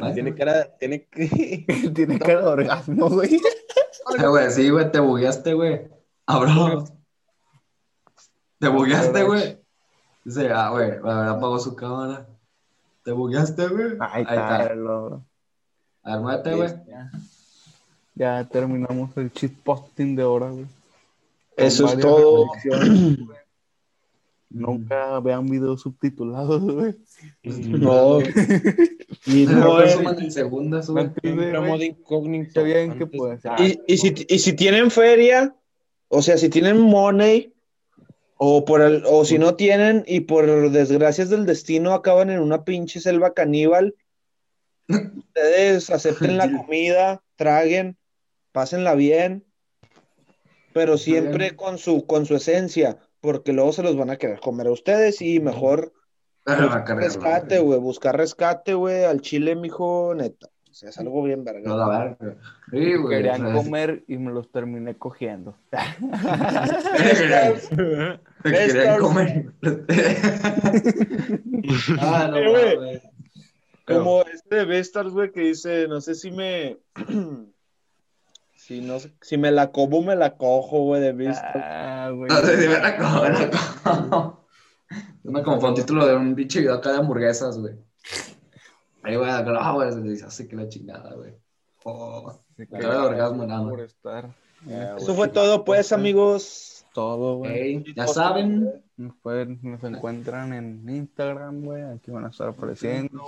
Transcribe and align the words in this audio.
Ay, 0.00 0.14
Tiene 0.14 0.34
cara, 0.36 0.76
tiene 0.78 1.06
que. 1.06 1.66
Tiene 1.94 2.20
cara 2.20 2.42
de 2.42 2.46
orgasmo, 2.46 3.10
güey. 3.10 3.34
Eh, 3.34 4.26
güey, 4.28 4.50
sí, 4.52 4.70
güey, 4.70 4.90
te 4.92 5.00
bugueaste, 5.00 5.54
güey. 5.54 5.88
Abraham. 6.24 6.84
Te 8.60 8.68
bugueaste, 8.68 9.24
güey. 9.24 9.57
Dice, 10.28 10.50
ah, 10.52 10.68
güey, 10.68 10.90
a 10.90 11.20
ver, 11.20 11.28
apagó 11.30 11.58
su 11.58 11.74
cámara. 11.74 12.26
¿Te 13.02 13.12
bugueaste, 13.12 13.66
güey? 13.68 13.92
Ahí 13.98 14.20
está. 14.20 14.74
lo- 14.74 15.24
A 16.02 16.12
ver, 16.12 16.20
muévete, 16.20 16.54
güey. 16.54 16.68
Ya. 16.86 17.10
Ya 18.14 18.44
terminamos 18.46 19.16
el 19.16 19.32
shitposting 19.32 20.14
de 20.16 20.24
hora, 20.24 20.50
güey. 20.50 20.66
Eso 21.56 21.86
es 21.86 21.98
todo. 21.98 22.44
Nunca 24.50 25.18
vean 25.20 25.48
videos 25.48 25.80
subtitulados, 25.80 26.60
güey. 26.60 26.94
No. 27.44 28.18
Y 29.24 29.46
no, 29.46 29.82
en 29.82 30.30
segundas, 30.30 30.90
güey. 30.90 31.10
De, 31.22 31.86
incógnito. 31.86 32.48
Está 32.48 32.62
bien 32.62 32.98
que. 32.98 33.08
Y, 33.58 33.94
y 33.94 33.96
si, 33.96 34.26
y 34.28 34.38
si 34.38 34.52
tienen 34.52 34.90
feria, 34.90 35.54
o 36.08 36.20
sea, 36.20 36.36
si 36.36 36.48
tienen 36.50 36.78
money, 36.80 37.52
o, 38.38 38.64
por 38.64 38.80
el, 38.80 39.02
o 39.04 39.24
si 39.24 39.36
no 39.36 39.56
tienen, 39.56 40.04
y 40.06 40.20
por 40.20 40.70
desgracias 40.70 41.28
del 41.28 41.44
destino 41.44 41.92
acaban 41.92 42.30
en 42.30 42.40
una 42.40 42.64
pinche 42.64 43.00
selva 43.00 43.34
caníbal, 43.34 43.96
ustedes 44.88 44.88
acepten 45.90 46.38
la 46.38 46.50
comida, 46.50 47.22
traguen, 47.36 47.98
pásenla 48.52 48.94
bien, 48.94 49.44
pero 50.72 50.98
siempre 50.98 51.56
con 51.56 51.78
su, 51.78 52.06
con 52.06 52.26
su 52.26 52.36
esencia, 52.36 52.98
porque 53.20 53.52
luego 53.52 53.72
se 53.72 53.82
los 53.82 53.96
van 53.96 54.10
a 54.10 54.16
querer 54.16 54.38
comer 54.38 54.68
a 54.68 54.72
ustedes 54.72 55.20
y 55.20 55.40
mejor 55.40 55.92
Pero 56.44 56.68
va 56.68 56.74
a 56.74 56.78
buscar 56.78 56.96
rescate, 56.96 57.58
güey, 57.58 57.80
buscar 57.80 58.16
rescate, 58.16 58.74
güey, 58.74 59.04
al 59.04 59.20
chile, 59.20 59.56
mijo, 59.56 60.14
neta. 60.14 60.48
O 60.70 60.74
sea, 60.74 60.90
es 60.90 60.98
algo 60.98 61.24
bien 61.24 61.42
verga. 61.42 61.68
No, 61.68 61.76
la 61.76 61.88
verga. 61.88 62.36
Sí, 62.70 62.94
güey. 62.94 63.16
Querían 63.16 63.46
o 63.46 63.52
sea, 63.52 63.62
comer 63.64 64.04
y 64.06 64.16
me 64.18 64.30
los 64.30 64.52
terminé 64.52 64.96
cogiendo. 64.96 65.56
Querían 68.42 69.00
comer. 69.00 69.52
ah, 72.00 72.28
no, 72.30 72.36
Eh, 72.36 72.76
güey. 72.76 73.02
Como 73.86 74.22
este 74.22 74.56
de 74.56 74.64
Bestars, 74.66 75.12
güey, 75.12 75.32
que 75.32 75.40
dice, 75.40 75.88
no 75.88 76.00
sé 76.00 76.14
si 76.14 76.30
me... 76.30 76.78
si, 78.56 78.80
no, 78.82 78.98
sé- 79.00 79.14
si 79.22 79.38
me 79.38 79.50
la 79.50 79.72
como, 79.72 80.02
me 80.02 80.14
la 80.14 80.36
cojo, 80.36 80.82
güey, 80.84 81.00
de 81.00 81.12
Bestars. 81.12 81.64
Ah, 81.64 82.10
güey. 82.14 82.28
No 82.30 82.36
sé 82.36 82.60
si 82.60 82.68
me 82.68 82.78
la 82.78 82.96
como, 82.96 83.22
me 83.22 83.30
la 83.30 83.50
como. 83.50 84.46
Suena 85.22 85.42
como 85.42 85.56
para 85.58 85.68
un 85.70 85.74
título 85.74 86.06
de 86.06 86.16
un 86.16 86.34
pinche 86.34 86.60
video 86.60 86.74
acá 86.74 86.92
de 86.92 86.98
hamburguesas, 86.98 87.58
güey. 87.58 87.74
Ahí, 89.02 89.16
güey, 89.16 89.30
acá, 89.30 89.52
ah, 89.58 89.72
güey, 89.72 89.92
se 89.92 90.00
dice, 90.02 90.26
así 90.26 90.46
que 90.48 90.56
la 90.56 90.68
chingada, 90.68 91.14
güey. 91.14 91.34
Oh, 91.84 92.38
Se 92.56 92.66
de 92.66 92.86
orgasmo, 92.86 93.46
nada 93.46 93.66
por 93.68 93.80
estar. 93.80 94.30
Eso 94.98 95.14
fue 95.14 95.28
todo, 95.28 95.64
pues, 95.64 95.92
amigos. 95.92 96.77
Todo, 96.94 97.36
güey. 97.38 97.84
Ya 97.94 98.06
saben. 98.06 98.82
Nos, 98.96 99.14
pueden- 99.16 99.60
nos 99.62 99.82
encuentran 99.84 100.52
en 100.52 100.88
Instagram, 100.88 101.62
güey. 101.62 101.82
Aquí 101.82 102.10
van 102.10 102.24
a 102.24 102.28
estar 102.28 102.48
apareciendo, 102.48 103.22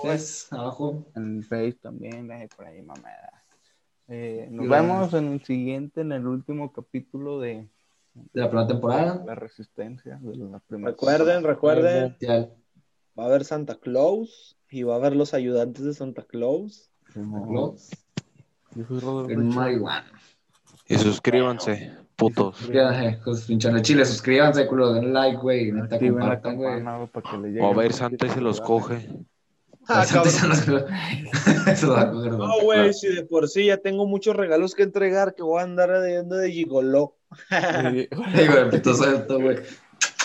abajo. 0.51 1.07
En 1.15 1.37
el 1.39 1.45
Face 1.45 1.79
también, 1.81 2.31
eh, 2.33 2.49
por 2.57 2.67
ahí, 2.67 2.83
mamada. 2.83 3.43
Eh, 4.09 4.49
nos 4.51 4.69
vemos 4.69 5.15
en 5.15 5.35
el 5.35 5.45
siguiente, 5.45 6.01
en 6.01 6.11
el 6.13 6.27
último 6.27 6.73
capítulo 6.73 7.39
de 7.39 7.69
De 8.15 8.41
la 8.41 8.49
primera 8.49 8.67
temporada. 8.67 9.23
La 9.25 9.37
Resistencia. 9.37 10.19
De 10.21 10.37
la 10.37 10.59
primera 10.59 10.91
Recuerden, 10.91 11.45
recuerden, 11.45 12.17
va 13.17 13.23
a 13.23 13.27
haber 13.27 13.45
Santa 13.45 13.77
Claus 13.77 14.57
y 14.69 14.83
va 14.83 14.95
a 14.95 14.97
haber 14.97 15.15
los 15.15 15.33
ayudantes 15.35 15.85
de 15.85 15.95
Santa 15.95 16.23
Claus. 16.25 16.91
temporada. 17.15 17.47
¿no? 17.53 17.75
Yo 18.75 18.85
soy 18.87 18.99
Rodolfo 19.01 19.31
En 19.31 19.39
Chávez. 19.43 19.55
marihuana. 19.57 20.13
Y 20.89 20.99
suscríbanse, 20.99 21.93
putos. 22.21 22.57
Suscríbanse, 22.57 23.19
pues, 23.25 23.41
pinchando 23.47 23.81
chile, 23.81 24.05
suscríbanse, 24.05 24.67
culo, 24.67 24.93
den 24.93 25.13
like, 25.13 25.39
güey, 25.39 25.73
neta, 25.73 25.99
compartan, 25.99 26.57
güey. 26.57 27.61
O 27.61 27.71
a 27.71 27.75
ver, 27.75 27.93
Santa 27.93 28.27
y 28.27 28.31
se 28.31 28.41
los 28.41 28.61
coge. 28.61 29.09
Ah, 29.89 30.03
Antes 30.03 30.37
cabrón. 30.37 30.57
se 30.57 30.71
los- 30.71 30.85
Se 31.81 31.87
los 31.87 31.97
va 31.97 32.03
a 32.03 32.11
coger, 32.13 32.33
No, 32.33 32.61
güey, 32.63 32.93
si 32.93 33.09
de 33.09 33.25
por 33.25 33.49
sí 33.49 33.67
ya 33.67 33.79
tengo 33.79 34.07
muchos 34.07 34.37
regalos 34.37 34.75
que 34.75 34.83
entregar 34.85 35.35
que 35.35 35.43
voy 35.43 35.61
a 35.61 35.65
andar 35.65 35.91
adheriendo 35.91 36.37
de 36.37 36.51
gigoló. 36.53 37.17
Sí, 37.49 38.09
Digo, 38.37 38.55
el 38.59 38.69
pito 38.71 38.95
suelto, 38.95 39.41
güey. 39.41 39.57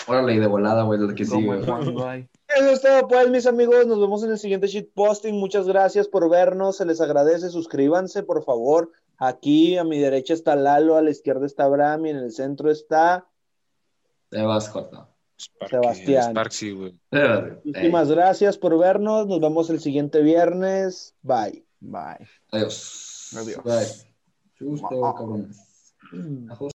Órale, 0.08 0.34
y 0.34 0.38
de 0.38 0.46
volada, 0.46 0.84
güey, 0.84 1.00
lo 1.00 1.12
que 1.14 1.24
sigue. 1.24 1.58
Eso 1.58 2.70
es 2.70 2.80
todo, 2.80 3.08
pues, 3.08 3.28
mis 3.28 3.46
amigos. 3.46 3.86
Nos 3.86 4.00
vemos 4.00 4.22
en 4.22 4.30
el 4.30 4.38
siguiente 4.38 4.68
shitposting. 4.68 5.34
Muchas 5.34 5.66
gracias 5.66 6.06
por 6.06 6.30
vernos. 6.30 6.76
Se 6.76 6.84
les 6.86 7.00
agradece. 7.00 7.48
Suscríbanse, 7.48 8.22
por 8.22 8.44
favor. 8.44 8.92
Aquí 9.18 9.78
a 9.78 9.84
mi 9.84 9.98
derecha 9.98 10.34
está 10.34 10.56
Lalo, 10.56 10.96
a 10.96 11.02
la 11.02 11.10
izquierda 11.10 11.46
está 11.46 11.64
Abraham 11.64 12.06
y 12.06 12.10
en 12.10 12.16
el 12.16 12.32
centro 12.32 12.70
está. 12.70 13.28
Sparky, 15.38 15.76
Sebastián. 15.76 16.34
Güey. 16.76 17.00
Espérate. 17.10 17.60
Muchísimas 17.64 18.10
gracias 18.10 18.58
por 18.58 18.78
vernos. 18.78 19.26
Nos 19.26 19.40
vemos 19.40 19.70
el 19.70 19.80
siguiente 19.80 20.22
viernes. 20.22 21.14
Bye. 21.22 21.64
Bye. 21.80 22.26
Adiós. 22.50 23.32
Adiós. 23.36 23.64
Bye. 23.64 24.16
Justo, 24.58 24.88
cabrones. 24.88 25.94
Ajos. 26.50 26.75